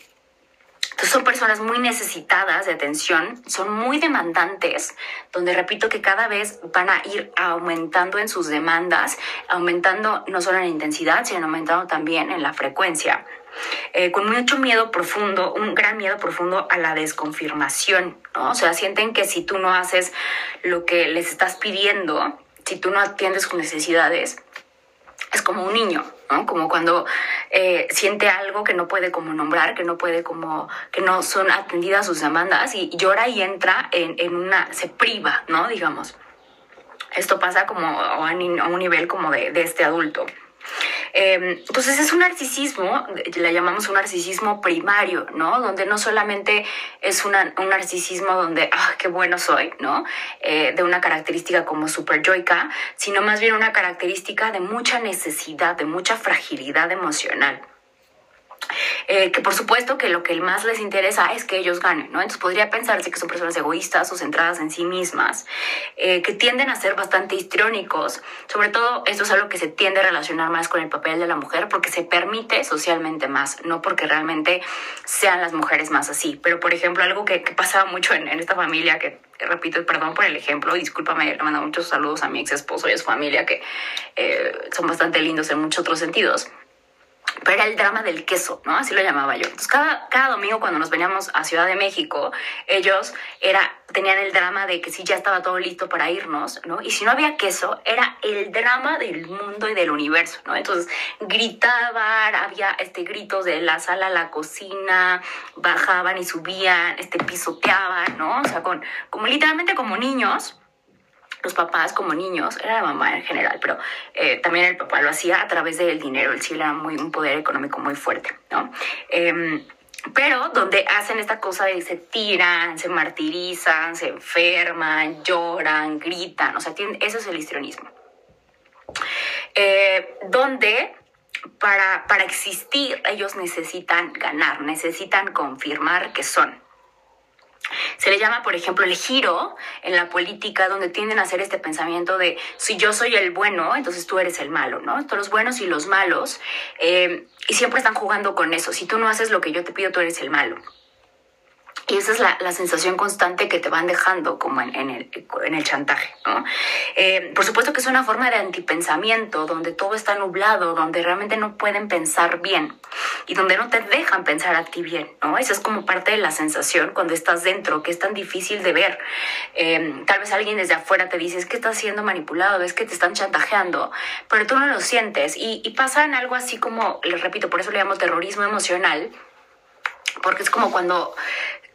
son 1.02 1.24
personas 1.24 1.60
muy 1.60 1.78
necesitadas 1.78 2.66
de 2.66 2.72
atención, 2.72 3.42
son 3.46 3.72
muy 3.72 3.98
demandantes, 3.98 4.94
donde 5.32 5.54
repito 5.54 5.88
que 5.88 6.00
cada 6.00 6.28
vez 6.28 6.60
van 6.72 6.90
a 6.90 7.02
ir 7.04 7.32
aumentando 7.36 8.18
en 8.18 8.28
sus 8.28 8.48
demandas, 8.48 9.18
aumentando 9.48 10.24
no 10.28 10.40
solo 10.40 10.58
en 10.58 10.66
intensidad, 10.66 11.24
sino 11.24 11.46
aumentando 11.46 11.86
también 11.86 12.30
en 12.30 12.42
la 12.42 12.52
frecuencia. 12.52 13.24
Eh, 13.92 14.12
con 14.12 14.30
mucho 14.30 14.58
miedo 14.58 14.90
profundo, 14.90 15.52
un 15.54 15.74
gran 15.74 15.96
miedo 15.96 16.16
profundo 16.18 16.68
a 16.70 16.78
la 16.78 16.94
desconfirmación, 16.94 18.16
¿no? 18.34 18.50
O 18.50 18.54
sea, 18.54 18.74
sienten 18.74 19.12
que 19.12 19.24
si 19.24 19.42
tú 19.42 19.58
no 19.58 19.74
haces 19.74 20.12
lo 20.62 20.84
que 20.84 21.08
les 21.08 21.28
estás 21.28 21.56
pidiendo, 21.56 22.38
si 22.64 22.76
tú 22.76 22.90
no 22.90 23.00
atiendes 23.00 23.42
sus 23.42 23.54
necesidades, 23.54 24.36
es 25.32 25.42
como 25.42 25.64
un 25.64 25.74
niño, 25.74 26.04
¿no? 26.30 26.46
Como 26.46 26.68
cuando 26.68 27.06
eh, 27.50 27.88
siente 27.90 28.28
algo 28.28 28.62
que 28.64 28.74
no 28.74 28.86
puede 28.88 29.10
como 29.10 29.34
nombrar, 29.34 29.74
que 29.74 29.84
no 29.84 29.98
puede 29.98 30.22
como, 30.22 30.68
que 30.92 31.02
no 31.02 31.22
son 31.22 31.50
atendidas 31.50 32.06
sus 32.06 32.20
demandas 32.20 32.74
y 32.74 32.90
llora 32.96 33.28
y 33.28 33.42
entra 33.42 33.88
en, 33.92 34.14
en 34.18 34.36
una, 34.36 34.72
se 34.72 34.88
priva, 34.88 35.42
¿no? 35.48 35.68
Digamos. 35.68 36.16
Esto 37.16 37.40
pasa 37.40 37.66
como 37.66 37.86
a 37.86 38.30
un 38.30 38.78
nivel 38.78 39.08
como 39.08 39.32
de, 39.32 39.50
de 39.50 39.62
este 39.62 39.82
adulto. 39.82 40.26
Em, 41.12 41.58
entonces 41.58 41.98
es 41.98 42.12
un 42.12 42.20
narcisismo, 42.20 43.06
le 43.34 43.52
llamamos 43.52 43.88
un 43.88 43.94
narcisismo 43.94 44.60
primario, 44.60 45.26
¿no? 45.34 45.60
Donde 45.60 45.86
no 45.86 45.98
solamente 45.98 46.64
es 47.00 47.24
un 47.24 47.32
narcisismo 47.32 48.34
donde, 48.34 48.70
ah, 48.72 48.94
qué 48.98 49.08
bueno 49.08 49.38
soy, 49.38 49.72
¿no? 49.80 50.04
Eh, 50.40 50.72
de 50.76 50.82
una 50.82 51.00
característica 51.00 51.64
como 51.64 51.88
super 51.88 52.22
joica, 52.24 52.70
sino 52.96 53.22
más 53.22 53.40
bien 53.40 53.54
una 53.54 53.72
característica 53.72 54.52
de 54.52 54.60
mucha 54.60 55.00
necesidad, 55.00 55.76
de 55.76 55.84
mucha 55.84 56.16
fragilidad 56.16 56.90
emocional. 56.92 57.60
Eh, 59.08 59.30
que 59.32 59.40
por 59.40 59.54
supuesto 59.54 59.98
que 59.98 60.08
lo 60.08 60.22
que 60.22 60.34
más 60.40 60.64
les 60.64 60.80
interesa 60.80 61.32
es 61.32 61.44
que 61.44 61.58
ellos 61.58 61.80
ganen, 61.80 62.12
¿no? 62.12 62.20
Entonces 62.20 62.40
podría 62.40 62.70
pensarse 62.70 63.10
que 63.10 63.18
son 63.18 63.28
personas 63.28 63.56
egoístas 63.56 64.10
o 64.12 64.16
centradas 64.16 64.60
en 64.60 64.70
sí 64.70 64.84
mismas, 64.84 65.46
eh, 65.96 66.22
que 66.22 66.32
tienden 66.32 66.70
a 66.70 66.76
ser 66.76 66.94
bastante 66.94 67.34
histriónicos. 67.34 68.22
Sobre 68.46 68.68
todo, 68.68 69.02
esto 69.06 69.24
es 69.24 69.30
algo 69.30 69.48
que 69.48 69.58
se 69.58 69.68
tiende 69.68 70.00
a 70.00 70.02
relacionar 70.02 70.50
más 70.50 70.68
con 70.68 70.80
el 70.80 70.88
papel 70.88 71.18
de 71.18 71.26
la 71.26 71.36
mujer 71.36 71.68
porque 71.68 71.90
se 71.90 72.02
permite 72.02 72.64
socialmente 72.64 73.28
más, 73.28 73.64
no 73.64 73.82
porque 73.82 74.06
realmente 74.06 74.62
sean 75.04 75.40
las 75.40 75.52
mujeres 75.52 75.90
más 75.90 76.10
así. 76.10 76.38
Pero, 76.42 76.60
por 76.60 76.74
ejemplo, 76.74 77.02
algo 77.02 77.24
que, 77.24 77.40
pasaba 77.56 77.90
mucho 77.90 78.14
en, 78.14 78.28
esta 78.28 78.54
familia, 78.54 78.98
que 78.98 79.18
repito, 79.38 79.84
perdón 79.84 80.14
por 80.14 80.24
el 80.24 80.36
ejemplo, 80.36 80.74
discúlpame, 80.74 81.34
le 81.36 81.42
mando 81.42 81.60
muchos 81.62 81.88
saludos 81.88 82.22
a 82.22 82.28
mi 82.28 82.40
ex 82.40 82.52
esposo 82.52 82.88
y 82.88 82.92
a 82.92 82.98
su 82.98 83.04
familia, 83.04 83.44
que 83.44 83.62
eh, 84.16 84.68
son 84.72 84.86
bastante 84.86 85.20
lindos 85.20 85.50
en 85.50 85.60
muchos 85.60 85.80
otros 85.80 85.98
sentidos 85.98 86.50
pero 87.44 87.52
era 87.52 87.66
el 87.66 87.76
drama 87.76 88.02
del 88.02 88.24
queso, 88.24 88.62
¿no? 88.64 88.76
Así 88.76 88.94
lo 88.94 89.02
llamaba 89.02 89.36
yo. 89.36 89.44
Entonces, 89.44 89.68
cada, 89.68 90.08
cada 90.08 90.30
domingo 90.30 90.60
cuando 90.60 90.78
nos 90.78 90.90
veníamos 90.90 91.30
a 91.34 91.44
Ciudad 91.44 91.66
de 91.66 91.76
México, 91.76 92.32
ellos 92.66 93.14
era, 93.40 93.60
tenían 93.92 94.18
el 94.18 94.32
drama 94.32 94.66
de 94.66 94.80
que 94.80 94.90
si 94.90 95.04
ya 95.04 95.16
estaba 95.16 95.42
todo 95.42 95.58
listo 95.58 95.88
para 95.88 96.10
irnos, 96.10 96.60
¿no? 96.66 96.80
Y 96.82 96.90
si 96.90 97.04
no 97.04 97.10
había 97.10 97.36
queso, 97.36 97.80
era 97.84 98.18
el 98.22 98.52
drama 98.52 98.98
del 98.98 99.26
mundo 99.26 99.68
y 99.68 99.74
del 99.74 99.90
universo, 99.90 100.40
¿no? 100.46 100.54
Entonces, 100.56 100.92
gritaban, 101.20 102.34
había 102.34 102.70
este, 102.72 103.02
gritos 103.02 103.44
de 103.44 103.60
la 103.62 103.80
sala 103.80 104.08
a 104.08 104.10
la 104.10 104.30
cocina, 104.30 105.22
bajaban 105.56 106.18
y 106.18 106.24
subían, 106.24 106.98
este, 106.98 107.18
pisoteaban, 107.18 108.18
¿no? 108.18 108.40
O 108.40 108.44
sea, 108.44 108.62
con, 108.62 108.84
como 109.08 109.26
literalmente 109.26 109.74
como 109.74 109.96
niños, 109.96 110.59
los 111.42 111.54
papás 111.54 111.92
como 111.92 112.14
niños, 112.14 112.58
era 112.62 112.74
la 112.74 112.82
mamá 112.82 113.16
en 113.16 113.22
general, 113.22 113.58
pero 113.60 113.78
eh, 114.14 114.40
también 114.40 114.66
el 114.66 114.76
papá 114.76 115.00
lo 115.00 115.10
hacía 115.10 115.40
a 115.40 115.48
través 115.48 115.78
del 115.78 116.00
dinero, 116.00 116.32
el 116.32 116.42
sí 116.42 116.54
era 116.54 116.72
muy, 116.72 116.96
un 116.96 117.10
poder 117.10 117.38
económico 117.38 117.78
muy 117.78 117.94
fuerte, 117.94 118.36
¿no? 118.50 118.72
Em, 119.08 119.64
pero 120.14 120.48
donde 120.48 120.86
hacen 120.98 121.18
esta 121.18 121.40
cosa 121.40 121.66
de 121.66 121.82
se 121.82 121.96
tiran, 121.96 122.78
se 122.78 122.88
martirizan, 122.88 123.94
se 123.94 124.08
enferman, 124.08 125.22
lloran, 125.22 125.98
gritan, 125.98 126.56
o 126.56 126.60
sea, 126.60 126.74
eso 127.00 127.18
es 127.18 127.26
el 127.26 127.36
histrionismo. 127.36 127.90
eh, 129.54 130.18
donde 130.28 130.94
para, 131.58 132.06
para 132.06 132.24
existir 132.24 133.02
ellos 133.08 133.36
necesitan 133.36 134.12
ganar, 134.12 134.62
necesitan 134.62 135.32
confirmar 135.32 136.12
que 136.12 136.22
son. 136.22 136.60
Se 137.98 138.10
le 138.10 138.18
llama, 138.18 138.42
por 138.42 138.54
ejemplo, 138.54 138.84
el 138.84 138.96
giro 138.96 139.56
en 139.82 139.94
la 139.94 140.08
política, 140.08 140.68
donde 140.68 140.88
tienden 140.88 141.18
a 141.18 141.22
hacer 141.22 141.40
este 141.40 141.58
pensamiento 141.58 142.18
de 142.18 142.38
si 142.56 142.76
yo 142.76 142.92
soy 142.92 143.14
el 143.14 143.30
bueno, 143.30 143.76
entonces 143.76 144.06
tú 144.06 144.18
eres 144.18 144.40
el 144.40 144.50
malo, 144.50 144.80
¿no? 144.80 145.04
Todos 145.06 145.18
los 145.18 145.30
buenos 145.30 145.60
y 145.60 145.66
los 145.66 145.86
malos, 145.86 146.40
eh, 146.78 147.26
y 147.48 147.54
siempre 147.54 147.78
están 147.78 147.94
jugando 147.94 148.34
con 148.34 148.54
eso. 148.54 148.72
Si 148.72 148.86
tú 148.86 148.98
no 148.98 149.08
haces 149.08 149.30
lo 149.30 149.40
que 149.40 149.52
yo 149.52 149.64
te 149.64 149.72
pido, 149.72 149.92
tú 149.92 150.00
eres 150.00 150.20
el 150.20 150.30
malo. 150.30 150.56
Y 151.90 151.96
esa 151.96 152.12
es 152.12 152.20
la, 152.20 152.38
la, 152.40 152.52
sensación 152.52 152.96
constante 152.96 153.48
que 153.48 153.58
te 153.58 153.68
van 153.68 153.88
dejando 153.88 154.38
como 154.38 154.60
en, 154.60 154.74
el, 154.76 155.10
en 155.44 155.54
el, 155.54 155.64
chantaje. 155.64 156.14
¿no? 156.24 156.44
Eh, 156.94 157.32
por 157.34 157.44
supuesto 157.44 157.72
que 157.72 157.80
es 157.80 157.86
una 157.88 158.04
forma 158.04 158.30
de 158.30 158.36
antipensamiento, 158.36 159.44
donde 159.46 159.72
todo 159.72 159.96
está 159.96 160.14
nublado, 160.14 160.74
donde 160.76 161.02
realmente 161.02 161.36
no 161.36 161.58
pueden 161.58 161.88
pensar 161.88 162.40
bien 162.40 162.78
y 163.26 163.34
donde 163.34 163.56
no 163.56 163.70
te 163.70 163.80
dejan 163.80 164.22
pensar 164.22 164.54
a 164.54 164.64
ti 164.64 164.82
bien. 164.82 165.10
¿no? 165.20 165.36
Esa 165.36 165.52
es 165.52 165.58
como 165.58 165.84
parte 165.84 166.12
de 166.12 166.18
la 166.18 166.30
sensación 166.30 166.92
cuando 166.94 167.12
estás 167.12 167.42
dentro, 167.42 167.82
que 167.82 167.90
es 167.90 167.98
tan 167.98 168.14
difícil 168.14 168.62
de 168.62 168.72
ver. 168.72 168.98
Eh, 169.54 170.04
tal 170.06 170.20
vez 170.20 170.32
alguien 170.32 170.58
desde 170.58 170.74
afuera 170.74 171.08
te 171.08 171.18
dice, 171.18 171.38
es 171.38 171.46
que 171.46 171.56
estás 171.56 171.76
siendo 171.76 172.04
manipulado, 172.04 172.62
es 172.62 172.72
que 172.72 172.84
te 172.84 172.94
están 172.94 173.14
chantajeando, 173.14 173.90
pero 174.28 174.46
tú 174.46 174.56
no 174.56 174.66
lo 174.66 174.78
sientes. 174.78 175.36
Y, 175.36 175.60
y 175.64 175.70
pasa 175.70 176.04
en 176.04 176.14
algo 176.14 176.36
así 176.36 176.56
como, 176.56 177.00
les 177.02 177.20
repito, 177.20 177.50
por 177.50 177.58
eso 177.58 177.72
le 177.72 177.78
llamo 177.78 177.96
terrorismo 177.96 178.44
emocional, 178.44 179.10
porque 180.22 180.42
es 180.42 180.50
como 180.50 180.70
cuando 180.70 181.14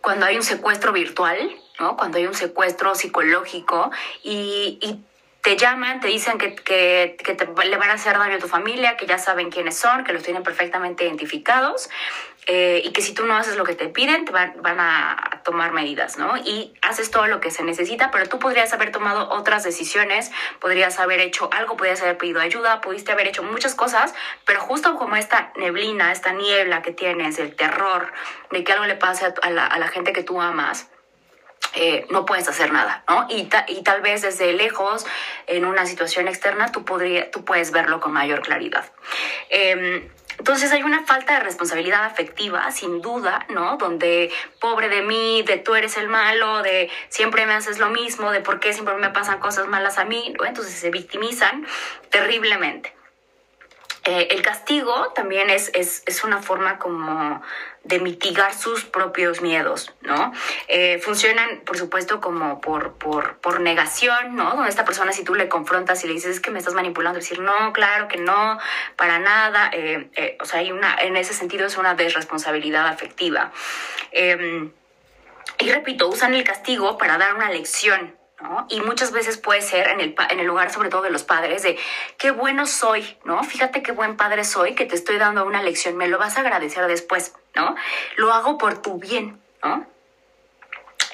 cuando 0.06 0.28
hay 0.28 0.38
un 0.38 0.44
secuestro 0.44 0.94
virtual, 0.94 1.38
¿no? 1.80 1.98
Cuando 1.98 2.20
hay 2.20 2.28
un 2.28 2.36
secuestro 2.36 2.94
psicológico 2.94 3.90
y, 4.24 4.78
y 4.80 5.00
te 5.46 5.58
llaman, 5.58 6.00
te 6.00 6.08
dicen 6.08 6.40
que, 6.40 6.56
que, 6.56 7.36
te, 7.36 7.46
le 7.46 7.78
van 7.78 7.92
a 7.92 7.94
hacer 7.94 8.18
daño 8.18 8.38
a 8.38 8.40
tu 8.40 8.48
familia, 8.48 8.98
que 8.98 9.06
ya 9.06 9.20
saben 9.20 9.52
quiénes 9.52 9.78
son, 9.78 10.04
que 10.04 10.12
los 10.12 10.24
tienen 10.24 10.42
perfectamente 10.42 11.06
identificados 11.06 11.88
eh, 12.48 12.82
y 12.84 12.92
que 12.94 13.04
si 13.04 13.14
tú 13.14 13.28
no 13.28 13.38
haces 13.38 13.56
lo 13.56 13.64
que 13.64 13.76
te 13.76 13.88
piden, 13.88 14.26
te 14.26 14.32
van, 14.32 14.56
a 14.80 15.42
tomar 15.44 15.72
medidas, 15.72 16.18
¿no? 16.18 16.36
Y 16.38 16.74
haces 16.82 17.12
todo 17.12 17.28
lo 17.28 17.42
que 17.42 17.52
se 17.52 17.64
necesita, 17.64 18.10
pero 18.10 18.28
tú 18.28 18.40
podrías 18.40 18.74
haber 18.74 18.92
tomado 18.92 19.30
otras 19.30 19.64
decisiones, 19.64 20.32
podrías 20.60 20.98
haber 20.98 21.20
hecho 21.20 21.48
algo, 21.54 21.78
podrías 21.78 22.02
haber 22.02 22.18
pedido 22.18 22.42
ayuda, 22.42 22.82
pudiste 22.82 23.12
haber 23.12 23.28
hecho 23.28 23.44
muchas 23.44 23.76
cosas, 23.76 24.16
pero 24.46 24.62
justo 24.62 24.96
como 24.96 25.16
esta 25.16 25.54
neblina, 25.58 26.12
esta 26.12 26.32
niebla 26.32 26.82
que 26.82 26.92
tienes, 26.92 27.38
el 27.38 27.56
terror 27.56 28.12
de 28.50 28.64
que 28.64 28.74
algo 28.74 28.86
le 28.86 28.96
pase 28.96 29.32
a, 29.44 29.50
la, 29.52 29.68
a 29.68 29.78
la 29.78 29.90
gente 29.90 30.12
que 30.12 30.24
tú 30.24 30.42
amas, 30.42 30.90
eh, 31.76 32.06
no 32.10 32.26
puedes 32.26 32.48
hacer 32.48 32.72
nada, 32.72 33.04
¿no? 33.08 33.28
Y, 33.30 33.50
y, 33.68 33.84
tal 33.84 34.02
vez 34.02 34.22
desde 34.22 34.54
lejos, 34.54 35.06
en 35.48 35.66
una 35.66 35.86
situación 35.86 36.28
externa, 36.28 36.72
tú, 36.72 36.86
podría, 36.86 37.30
tú 37.32 37.46
puedes 37.46 37.72
verlo 37.72 38.00
con 38.00 38.14
mayor 38.14 38.42
claridad. 38.42 38.86
Eh, 39.50 40.10
entonces 40.38 40.72
hay 40.72 40.84
una 40.84 41.06
falta 41.06 41.36
de 41.36 41.40
responsabilidad 41.42 42.04
afectiva, 42.04 42.70
sin 42.72 43.02
duda, 43.02 43.46
¿no? 43.50 43.78
Donde 43.78 44.32
pobre 44.60 44.90
de 44.90 45.02
mí, 45.02 45.44
de 45.44 45.58
tú 45.58 45.76
eres 45.76 45.98
el 45.98 46.10
malo, 46.10 46.62
de 46.62 46.90
siempre 47.10 47.46
me 47.46 47.54
haces 47.54 47.80
lo 47.80 47.90
mismo, 47.90 48.32
de 48.32 48.42
por 48.42 48.60
qué 48.60 48.74
siempre 48.74 48.96
me 48.96 49.10
pasan 49.10 49.40
cosas 49.40 49.68
malas 49.68 49.98
a 49.98 50.06
mí. 50.06 50.34
Entonces 50.46 50.74
se 50.74 50.92
victimizan 50.92 51.66
terriblemente. 52.10 52.95
Eh, 54.08 54.28
el 54.30 54.44
castigo 54.44 55.12
también 55.16 55.50
es, 55.50 55.72
es, 55.74 56.04
es, 56.06 56.24
una 56.24 56.40
forma 56.40 56.78
como 56.78 57.42
de 57.84 58.00
mitigar 58.00 58.54
sus 58.54 58.86
propios 58.86 59.42
miedos, 59.42 59.96
¿no? 60.02 60.32
Eh, 60.68 61.00
funcionan, 61.00 61.62
por 61.66 61.76
supuesto, 61.76 62.22
como 62.22 62.62
por, 62.62 62.94
por, 62.94 63.38
por, 63.38 63.62
negación, 63.62 64.36
¿no? 64.36 64.52
Donde 64.52 64.70
esta 64.70 64.86
persona, 64.86 65.12
si 65.12 65.24
tú 65.24 65.34
le 65.34 65.50
confrontas 65.50 66.04
y 66.04 66.08
le 66.08 66.14
dices, 66.14 66.36
es 66.36 66.40
que 66.40 66.52
me 66.52 66.60
estás 66.60 66.76
manipulando, 66.76 67.18
decir, 67.18 67.40
no, 67.40 67.74
claro 67.74 68.08
que 68.08 68.18
no, 68.18 68.60
para 68.96 69.18
nada. 69.18 69.72
Eh, 69.74 70.38
o 70.40 70.46
sea, 70.46 70.60
hay 70.60 70.72
una, 70.72 70.96
en 71.02 71.18
ese 71.18 71.34
sentido 71.34 71.66
es 71.66 71.76
una 71.76 71.96
desresponsabilidad 71.96 72.86
afectiva. 72.86 73.52
Em, 74.12 74.72
y 75.58 75.72
repito, 75.72 76.08
usan 76.10 76.36
el 76.36 76.44
castigo 76.44 77.00
para 77.00 77.18
dar 77.18 77.34
una 77.34 77.50
lección, 77.50 78.16
Y 78.70 78.82
muchas 78.82 79.12
veces 79.12 79.38
puede 79.38 79.62
ser 79.62 79.88
en 79.88 80.02
el, 80.02 80.16
en 80.30 80.40
el 80.40 80.46
lugar, 80.46 80.72
sobre 80.72 80.90
todo 80.90 81.02
de 81.02 81.10
los 81.10 81.24
padres, 81.24 81.64
de 81.64 81.78
qué 82.18 82.32
bueno 82.32 82.66
soy, 82.66 83.18
¿no? 83.24 83.44
Fíjate 83.44 83.82
qué 83.82 83.92
buen 83.92 84.18
padre 84.18 84.44
soy, 84.44 84.76
que 84.76 84.86
te 84.86 84.96
estoy 84.96 85.18
dando 85.18 85.46
una 85.46 85.62
lección, 85.62 85.96
me 85.98 86.08
lo 86.08 86.18
vas 86.18 86.38
a 86.38 86.42
agradecer 86.42 86.86
después, 86.88 87.34
¿no? 87.56 87.76
Lo 88.18 88.34
hago 88.34 88.58
por 88.58 88.82
tu 88.82 89.00
bien, 89.00 89.42
¿no? 89.64 89.86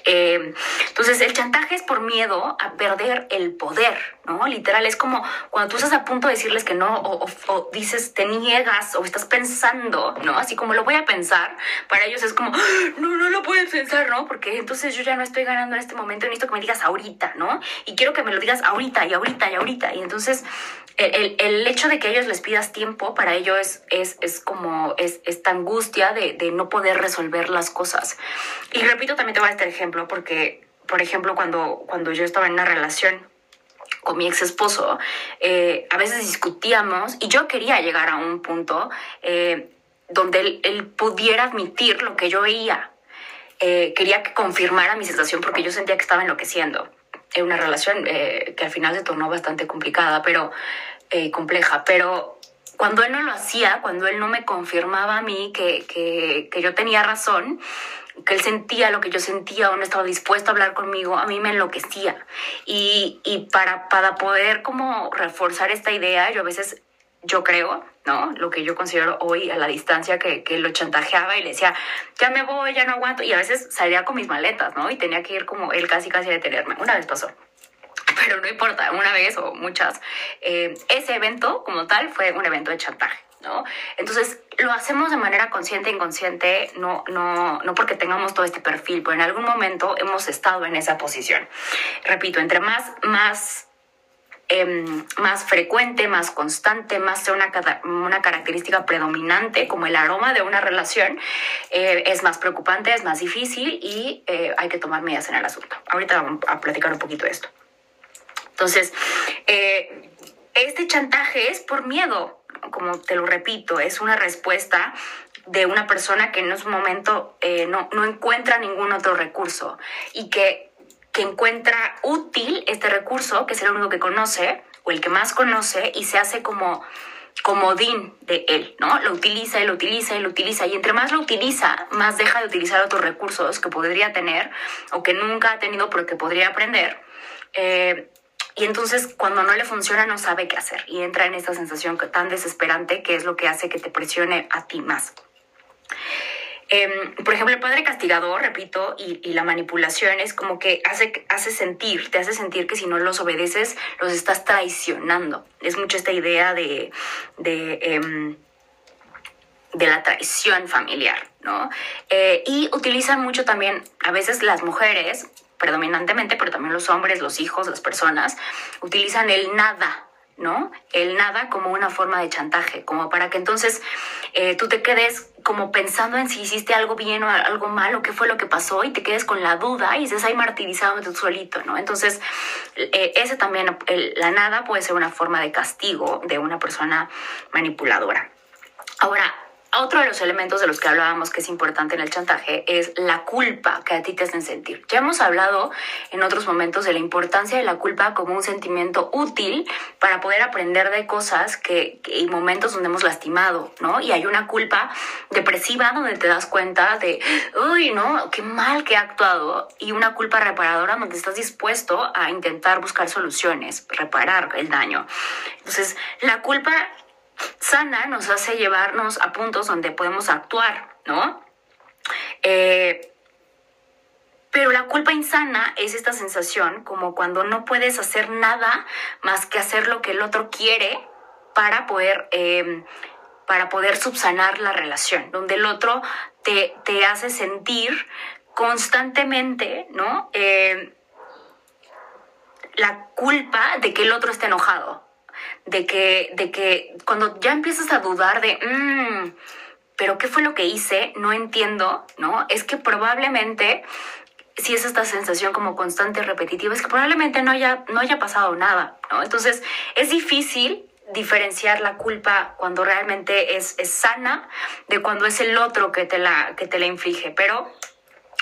Eh, 0.05 0.53
entonces, 0.87 1.21
el 1.21 1.33
chantaje 1.33 1.75
es 1.75 1.83
por 1.83 2.01
miedo 2.01 2.57
a 2.59 2.73
perder 2.73 3.27
el 3.29 3.53
poder, 3.53 3.97
¿no? 4.25 4.45
Literal, 4.47 4.85
es 4.85 4.95
como 4.95 5.23
cuando 5.49 5.69
tú 5.69 5.77
estás 5.77 5.93
a 5.93 6.05
punto 6.05 6.27
de 6.27 6.33
decirles 6.33 6.63
que 6.63 6.73
no, 6.73 7.01
o, 7.01 7.69
dices, 7.73 8.13
te 8.13 8.25
niegas, 8.25 8.95
o 8.95 9.03
estás 9.03 9.25
pensando, 9.25 10.15
¿no? 10.23 10.37
Así 10.37 10.55
como 10.55 10.73
lo 10.73 10.83
voy 10.83 10.95
a 10.95 11.05
pensar, 11.05 11.57
para 11.87 12.05
ellos 12.05 12.23
es 12.23 12.33
como, 12.33 12.51
no, 12.97 13.17
no 13.17 13.29
lo 13.29 13.41
puedes 13.43 13.69
pensar, 13.69 14.09
¿no? 14.09 14.27
Porque 14.27 14.57
entonces 14.57 14.95
yo 14.95 15.03
ya 15.03 15.15
no 15.15 15.23
estoy 15.23 15.43
ganando 15.43 15.75
en 15.75 15.81
este 15.81 15.95
momento, 15.95 16.25
necesito 16.25 16.47
que 16.47 16.53
me 16.53 16.61
digas 16.61 16.83
ahorita, 16.83 17.33
¿no? 17.35 17.59
Y 17.85 17.95
quiero 17.95 18.13
que 18.13 18.23
me 18.23 18.33
lo 18.33 18.39
digas 18.39 18.61
ahorita, 18.63 19.05
y 19.05 19.13
ahorita, 19.13 19.51
y 19.51 19.55
ahorita. 19.55 19.95
Y 19.95 20.01
entonces, 20.01 20.43
el, 20.97 21.35
el, 21.39 21.67
hecho 21.67 21.87
de 21.87 21.99
que 21.99 22.09
ellos 22.09 22.27
les 22.27 22.41
pidas 22.41 22.71
tiempo, 22.71 23.15
para 23.15 23.33
ellos 23.33 23.57
es, 23.59 23.83
es, 23.89 24.17
es 24.21 24.39
como, 24.39 24.93
es 24.97 25.21
esta 25.25 25.51
angustia 25.51 26.13
de, 26.13 26.33
de 26.33 26.51
no 26.51 26.69
poder 26.69 26.97
resolver 26.97 27.49
las 27.49 27.69
cosas. 27.69 28.17
Y 28.73 28.81
repito, 28.81 29.15
también 29.15 29.33
te 29.33 29.39
voy 29.39 29.49
a 29.49 29.51
este 29.51 29.67
ejemplo 29.67 30.07
porque, 30.07 30.67
por 30.87 31.01
ejemplo, 31.01 31.35
cuando, 31.35 31.83
cuando 31.87 32.11
yo 32.11 32.23
estaba 32.23 32.45
en 32.47 32.53
una 32.53 32.65
relación 32.65 33.30
con 34.01 34.17
mi 34.17 34.27
ex 34.27 34.41
esposo, 34.41 34.99
eh, 35.39 35.87
a 35.89 35.97
veces 35.97 36.19
discutíamos 36.19 37.17
y 37.19 37.27
yo 37.27 37.47
quería 37.47 37.81
llegar 37.81 38.09
a 38.09 38.17
un 38.17 38.41
punto 38.41 38.89
eh, 39.21 39.69
donde 40.09 40.39
él, 40.39 40.59
él, 40.63 40.87
pudiera 40.87 41.43
admitir 41.45 42.01
lo 42.01 42.15
que 42.15 42.29
yo 42.29 42.41
veía. 42.41 42.91
Eh, 43.63 43.93
quería 43.95 44.23
que 44.23 44.33
confirmara 44.33 44.95
mi 44.95 45.05
sensación 45.05 45.39
porque 45.39 45.61
yo 45.61 45.71
sentía 45.71 45.95
que 45.95 46.01
estaba 46.01 46.23
enloqueciendo. 46.23 46.89
En 47.33 47.45
una 47.45 47.57
relación 47.57 48.05
eh, 48.07 48.55
que 48.57 48.65
al 48.65 48.71
final 48.71 48.95
se 48.95 49.03
tornó 49.03 49.29
bastante 49.29 49.67
complicada, 49.67 50.23
pero 50.23 50.51
eh, 51.11 51.29
compleja. 51.29 51.85
Pero 51.85 52.39
cuando 52.75 53.03
él 53.03 53.11
no 53.11 53.21
lo 53.21 53.31
hacía, 53.31 53.79
cuando 53.83 54.07
él 54.07 54.19
no 54.19 54.27
me 54.27 54.45
confirmaba 54.45 55.19
a 55.19 55.21
mí 55.21 55.51
que, 55.53 55.85
que, 55.85 56.49
que 56.51 56.61
yo 56.61 56.73
tenía 56.73 57.03
razón, 57.03 57.61
que 58.25 58.35
él 58.35 58.41
sentía 58.41 58.91
lo 58.91 59.01
que 59.01 59.09
yo 59.09 59.19
sentía 59.19 59.69
o 59.69 59.75
no 59.75 59.83
estaba 59.83 60.03
dispuesto 60.03 60.49
a 60.49 60.53
hablar 60.53 60.73
conmigo, 60.73 61.17
a 61.17 61.25
mí 61.25 61.39
me 61.39 61.49
enloquecía. 61.49 62.25
Y, 62.65 63.19
y 63.23 63.49
para, 63.51 63.89
para 63.89 64.15
poder 64.15 64.61
como 64.61 65.09
reforzar 65.11 65.71
esta 65.71 65.91
idea, 65.91 66.31
yo 66.31 66.41
a 66.41 66.43
veces, 66.43 66.81
yo 67.23 67.43
creo, 67.43 67.85
¿no? 68.05 68.31
Lo 68.37 68.49
que 68.49 68.63
yo 68.63 68.75
considero 68.75 69.17
hoy 69.21 69.49
a 69.51 69.57
la 69.57 69.67
distancia 69.67 70.19
que, 70.19 70.43
que 70.43 70.59
lo 70.59 70.71
chantajeaba 70.71 71.37
y 71.37 71.43
le 71.43 71.49
decía, 71.49 71.73
ya 72.19 72.29
me 72.29 72.43
voy, 72.43 72.73
ya 72.73 72.85
no 72.85 72.93
aguanto. 72.93 73.23
Y 73.23 73.33
a 73.33 73.37
veces 73.37 73.67
salía 73.71 74.05
con 74.05 74.15
mis 74.15 74.27
maletas, 74.27 74.75
¿no? 74.75 74.89
Y 74.89 74.97
tenía 74.97 75.23
que 75.23 75.33
ir 75.33 75.45
como 75.45 75.71
él 75.71 75.87
casi, 75.87 76.09
casi 76.09 76.29
a 76.29 76.33
detenerme. 76.33 76.75
Una 76.79 76.95
vez 76.95 77.05
pasó 77.05 77.31
pero 78.25 78.41
no 78.41 78.47
importa, 78.47 78.91
una 78.91 79.13
vez 79.13 79.37
o 79.37 79.53
muchas. 79.53 79.99
Eh, 80.41 80.73
ese 80.89 81.15
evento 81.15 81.63
como 81.63 81.87
tal 81.87 82.09
fue 82.09 82.31
un 82.31 82.45
evento 82.45 82.71
de 82.71 82.77
chantaje. 82.77 83.19
Entonces, 83.97 84.39
lo 84.57 84.71
hacemos 84.71 85.09
de 85.09 85.17
manera 85.17 85.49
consciente 85.49 85.89
e 85.89 85.93
inconsciente, 85.93 86.71
no, 86.77 87.03
no, 87.07 87.61
no 87.61 87.73
porque 87.73 87.95
tengamos 87.95 88.33
todo 88.33 88.45
este 88.45 88.61
perfil, 88.61 89.03
pero 89.03 89.13
en 89.13 89.21
algún 89.21 89.43
momento 89.43 89.95
hemos 89.97 90.27
estado 90.27 90.65
en 90.65 90.75
esa 90.75 90.97
posición. 90.97 91.47
Repito, 92.05 92.39
entre 92.39 92.59
más, 92.59 92.91
más 93.03 93.67
eh, 94.49 94.85
más 95.17 95.45
frecuente, 95.45 96.09
más 96.09 96.29
constante, 96.29 96.99
más 96.99 97.23
sea 97.23 97.33
una, 97.33 97.51
una, 97.85 98.21
característica 98.21 98.85
predominante 98.85 99.65
como 99.67 99.85
el 99.85 99.95
aroma 99.95 100.33
de 100.33 100.41
una 100.41 100.59
relación, 100.59 101.19
eh, 101.69 102.03
es 102.07 102.21
más 102.21 102.37
preocupante, 102.37 102.93
es 102.93 103.05
más 103.05 103.19
difícil 103.19 103.79
y 103.81 104.25
eh, 104.27 104.53
hay 104.57 104.67
que 104.67 104.77
tomar 104.77 105.03
medidas 105.03 105.29
en 105.29 105.35
el 105.35 105.45
asunto. 105.45 105.77
Ahorita 105.87 106.21
vamos 106.21 106.41
a 106.47 106.59
platicar 106.59 106.91
un 106.91 106.99
poquito 106.99 107.23
de 107.25 107.31
esto. 107.31 107.47
Entonces, 108.49 108.93
eh, 109.47 110.09
este 110.53 110.85
chantaje 110.85 111.49
es 111.49 111.61
por 111.61 111.87
miedo, 111.87 112.40
como 112.69 112.99
te 112.99 113.15
lo 113.15 113.25
repito, 113.25 113.79
es 113.79 114.01
una 114.01 114.15
respuesta 114.15 114.93
de 115.47 115.65
una 115.65 115.87
persona 115.87 116.31
que 116.31 116.41
en 116.41 116.51
ese 116.51 116.67
momento 116.67 117.37
eh, 117.41 117.65
no, 117.65 117.89
no, 117.93 118.05
encuentra 118.05 118.59
ningún 118.59 118.91
otro 118.91 119.15
recurso 119.15 119.77
y 120.13 120.29
que, 120.29 120.71
que 121.11 121.23
encuentra 121.23 121.95
útil 122.03 122.63
este 122.67 122.89
recurso, 122.89 123.45
que 123.45 123.53
es 123.53 123.61
el 123.63 123.71
único 123.71 123.89
que 123.89 123.99
conoce 123.99 124.63
o 124.83 124.91
el 124.91 125.01
que 125.01 125.09
más 125.09 125.33
conoce 125.33 125.91
y 125.95 126.03
se 126.05 126.17
hace 126.17 126.43
como 126.43 126.83
comodín 127.43 128.13
de 128.21 128.45
él, 128.47 128.75
¿no? 128.79 128.99
Lo 129.01 129.13
utiliza 129.13 129.59
y 129.59 129.65
lo 129.65 129.73
utiliza 129.73 130.15
y 130.15 130.19
lo 130.19 130.29
utiliza 130.29 130.67
y 130.67 130.73
entre 130.73 130.93
más 130.93 131.11
lo 131.11 131.19
utiliza, 131.19 131.87
más 131.91 132.17
deja 132.17 132.41
de 132.41 132.47
utilizar 132.47 132.83
otros 132.83 133.01
recursos 133.01 133.59
que 133.59 133.69
podría 133.69 134.13
tener 134.13 134.51
o 134.91 135.01
que 135.01 135.13
nunca 135.13 135.53
ha 135.53 135.59
tenido 135.59 135.89
pero 135.89 136.05
que 136.05 136.15
podría 136.15 136.49
aprender. 136.49 136.99
Eh, 137.53 138.09
y 138.55 138.65
entonces 138.65 139.13
cuando 139.17 139.43
no 139.43 139.53
le 139.53 139.65
funciona 139.65 140.05
no 140.05 140.17
sabe 140.17 140.47
qué 140.47 140.57
hacer 140.57 140.83
y 140.87 141.01
entra 141.01 141.25
en 141.25 141.33
esta 141.33 141.53
sensación 141.53 141.97
tan 142.11 142.29
desesperante 142.29 143.03
que 143.03 143.15
es 143.15 143.23
lo 143.23 143.35
que 143.35 143.47
hace 143.47 143.69
que 143.69 143.79
te 143.79 143.89
presione 143.89 144.47
a 144.51 144.67
ti 144.67 144.81
más. 144.81 145.13
Em, 146.73 147.15
por 147.15 147.33
ejemplo, 147.33 147.53
el 147.53 147.59
padre 147.59 147.83
castigador, 147.83 148.41
repito, 148.41 148.95
y, 148.97 149.33
la 149.33 149.43
manipulación 149.43 150.21
es 150.21 150.33
como 150.33 150.57
que 150.57 150.81
hace, 150.85 151.25
hace 151.27 151.51
sentir, 151.51 152.09
te 152.09 152.19
hace 152.19 152.31
sentir 152.31 152.65
que 152.65 152.77
si 152.77 152.85
no 152.85 152.97
los 152.97 153.19
obedeces, 153.19 153.75
los 153.99 154.13
estás 154.13 154.45
traicionando. 154.45 155.45
Es 155.59 155.77
mucho 155.77 155.97
esta 155.97 156.13
idea 156.13 156.53
de, 156.53 156.91
de, 157.37 157.77
em, 157.81 158.37
la 159.73 160.01
traición 160.01 160.69
familiar, 160.69 161.27
¿no? 161.41 161.69
Eh, 162.09 162.41
y 162.47 162.69
utilizan 162.71 163.21
mucho 163.21 163.43
también, 163.43 163.83
a 164.05 164.11
veces 164.11 164.41
las 164.41 164.63
mujeres, 164.63 165.27
predominantemente, 165.61 166.35
pero 166.35 166.51
también 166.51 166.73
los 166.73 166.89
hombres, 166.89 167.21
los 167.21 167.39
hijos, 167.39 167.67
las 167.67 167.81
personas, 167.81 168.35
utilizan 168.81 169.29
el 169.29 169.55
nada, 169.55 170.07
¿no? 170.35 170.71
El 170.91 171.15
nada 171.15 171.49
como 171.49 171.71
una 171.71 171.91
forma 171.91 172.19
de 172.19 172.29
chantaje, 172.29 172.83
como 172.83 173.11
para 173.11 173.29
que 173.29 173.37
entonces 173.37 173.83
eh, 174.33 174.55
tú 174.55 174.67
te 174.67 174.81
quedes 174.81 175.29
como 175.43 175.71
pensando 175.71 176.17
en 176.17 176.29
si 176.29 176.41
hiciste 176.41 176.73
algo 176.73 176.95
bien 176.95 177.21
o 177.21 177.29
algo 177.29 177.67
malo, 177.67 178.01
qué 178.01 178.11
fue 178.11 178.27
lo 178.27 178.37
que 178.37 178.47
pasó 178.47 178.83
y 178.83 178.89
te 178.89 179.03
quedes 179.03 179.23
con 179.23 179.43
la 179.43 179.57
duda 179.57 179.97
y 179.97 180.05
estés 180.05 180.23
ahí 180.23 180.33
martirizado 180.33 180.99
tú 181.01 181.13
solito, 181.13 181.61
¿no? 181.63 181.77
Entonces, 181.77 182.19
eh, 182.75 183.13
ese 183.15 183.37
también, 183.37 183.77
la 184.15 184.31
nada 184.31 184.63
puede 184.63 184.81
ser 184.81 184.95
una 184.95 185.11
forma 185.11 185.39
de 185.41 185.51
castigo 185.51 186.23
de 186.25 186.39
una 186.39 186.57
persona 186.57 187.07
manipuladora. 187.53 188.31
Ahora, 188.97 189.31
otro 189.77 190.01
de 190.01 190.07
los 190.07 190.19
elementos 190.21 190.59
de 190.59 190.67
los 190.67 190.79
que 190.79 190.89
hablábamos 190.89 191.29
que 191.29 191.39
es 191.39 191.47
importante 191.47 191.95
en 191.95 192.01
el 192.01 192.09
chantaje 192.09 192.65
es 192.67 192.91
la 192.97 193.23
culpa 193.23 193.81
que 193.85 193.95
a 193.95 194.01
ti 194.01 194.13
te 194.13 194.25
hacen 194.25 194.41
sentir. 194.41 194.85
Ya 194.89 194.99
hemos 194.99 195.21
hablado 195.21 195.71
en 196.11 196.23
otros 196.23 196.45
momentos 196.45 196.83
de 196.83 196.93
la 196.93 196.99
importancia 196.99 197.57
de 197.57 197.63
la 197.63 197.75
culpa 197.75 198.13
como 198.13 198.35
un 198.35 198.43
sentimiento 198.43 199.09
útil 199.13 199.69
para 199.99 200.19
poder 200.19 200.41
aprender 200.41 200.91
de 200.91 201.07
cosas 201.07 201.55
que, 201.55 202.01
y 202.07 202.27
momentos 202.27 202.73
donde 202.73 202.89
hemos 202.89 203.03
lastimado, 203.03 203.73
¿no? 203.79 204.01
Y 204.01 204.11
hay 204.11 204.25
una 204.25 204.47
culpa 204.47 204.91
depresiva 205.29 205.91
donde 205.93 206.17
te 206.17 206.27
das 206.27 206.45
cuenta 206.45 206.97
de, 206.97 207.21
uy, 207.71 207.91
no, 207.91 208.29
qué 208.29 208.41
mal 208.41 208.83
que 208.83 208.95
he 208.95 208.97
actuado, 208.97 209.69
y 209.79 209.93
una 209.93 210.15
culpa 210.15 210.39
reparadora 210.41 210.97
donde 210.97 211.15
estás 211.15 211.35
dispuesto 211.35 212.11
a 212.13 212.29
intentar 212.29 212.81
buscar 212.81 213.07
soluciones, 213.09 213.87
reparar 213.89 214.49
el 214.55 214.69
daño. 214.69 215.07
Entonces, 215.59 215.95
la 216.21 216.41
culpa 216.41 216.71
sana 217.59 218.05
nos 218.07 218.29
hace 218.29 218.57
llevarnos 218.57 219.19
a 219.21 219.31
puntos 219.31 219.67
donde 219.67 219.91
podemos 219.91 220.29
actuar, 220.29 220.95
¿no? 221.05 221.43
Eh, 222.43 223.11
pero 224.51 224.71
la 224.71 224.83
culpa 224.83 225.13
insana 225.13 225.73
es 225.77 225.95
esta 225.95 226.11
sensación 226.11 226.83
como 226.83 227.15
cuando 227.15 227.43
no 227.43 227.63
puedes 227.63 227.97
hacer 227.99 228.29
nada 228.29 228.85
más 229.21 229.45
que 229.45 229.59
hacer 229.59 229.87
lo 229.87 230.01
que 230.01 230.11
el 230.11 230.21
otro 230.21 230.49
quiere 230.49 230.99
para 231.55 231.87
poder, 231.87 232.27
em, 232.31 232.85
para 233.47 233.69
poder 233.69 233.95
subsanar 233.95 234.59
la 234.59 234.73
relación, 234.73 235.31
donde 235.31 235.55
el 235.55 235.65
otro 235.65 236.01
te, 236.43 236.75
hace 237.05 237.29
sentir 237.29 238.07
constantemente, 238.53 239.87
¿no? 239.91 240.29
Eh, 240.33 240.93
la 242.75 243.05
culpa 243.15 243.77
de 243.79 243.93
que 243.93 244.03
el 244.03 244.11
otro 244.11 244.31
esté 244.31 244.47
enojado, 244.47 245.03
de 245.65 245.85
que, 245.85 246.31
de 246.33 246.51
que 246.51 246.95
cuando 247.05 247.39
ya 247.39 247.51
empiezas 247.51 247.91
a 247.91 247.99
dudar 247.99 248.41
de, 248.41 248.57
mm, 248.57 249.33
pero 249.97 250.17
¿qué 250.17 250.27
fue 250.27 250.41
lo 250.41 250.55
que 250.55 250.65
hice? 250.65 251.13
No 251.15 251.31
entiendo, 251.31 252.05
¿no? 252.17 252.45
Es 252.49 252.63
que 252.63 252.77
probablemente, 252.77 253.83
si 254.57 254.73
es 254.73 254.85
esta 254.85 255.05
sensación 255.05 255.53
como 255.53 255.75
constante 255.75 256.23
repetitiva, 256.23 256.73
es 256.73 256.81
que 256.81 256.87
probablemente 256.87 257.41
no 257.43 257.51
haya, 257.51 257.85
no 257.89 257.99
haya 257.99 258.17
pasado 258.17 258.55
nada, 258.55 258.97
¿no? 259.11 259.21
Entonces, 259.21 259.61
es 259.95 260.09
difícil 260.09 260.85
diferenciar 261.13 261.81
la 261.81 261.97
culpa 261.97 262.55
cuando 262.57 262.83
realmente 262.83 263.57
es, 263.57 263.75
es 263.77 263.91
sana 263.91 264.49
de 264.87 265.01
cuando 265.01 265.25
es 265.25 265.39
el 265.41 265.57
otro 265.57 265.91
que 265.91 266.05
te 266.05 266.17
la, 266.17 266.55
que 266.55 266.67
te 266.67 266.79
la 266.79 266.85
inflige, 266.85 267.31
pero 267.31 267.71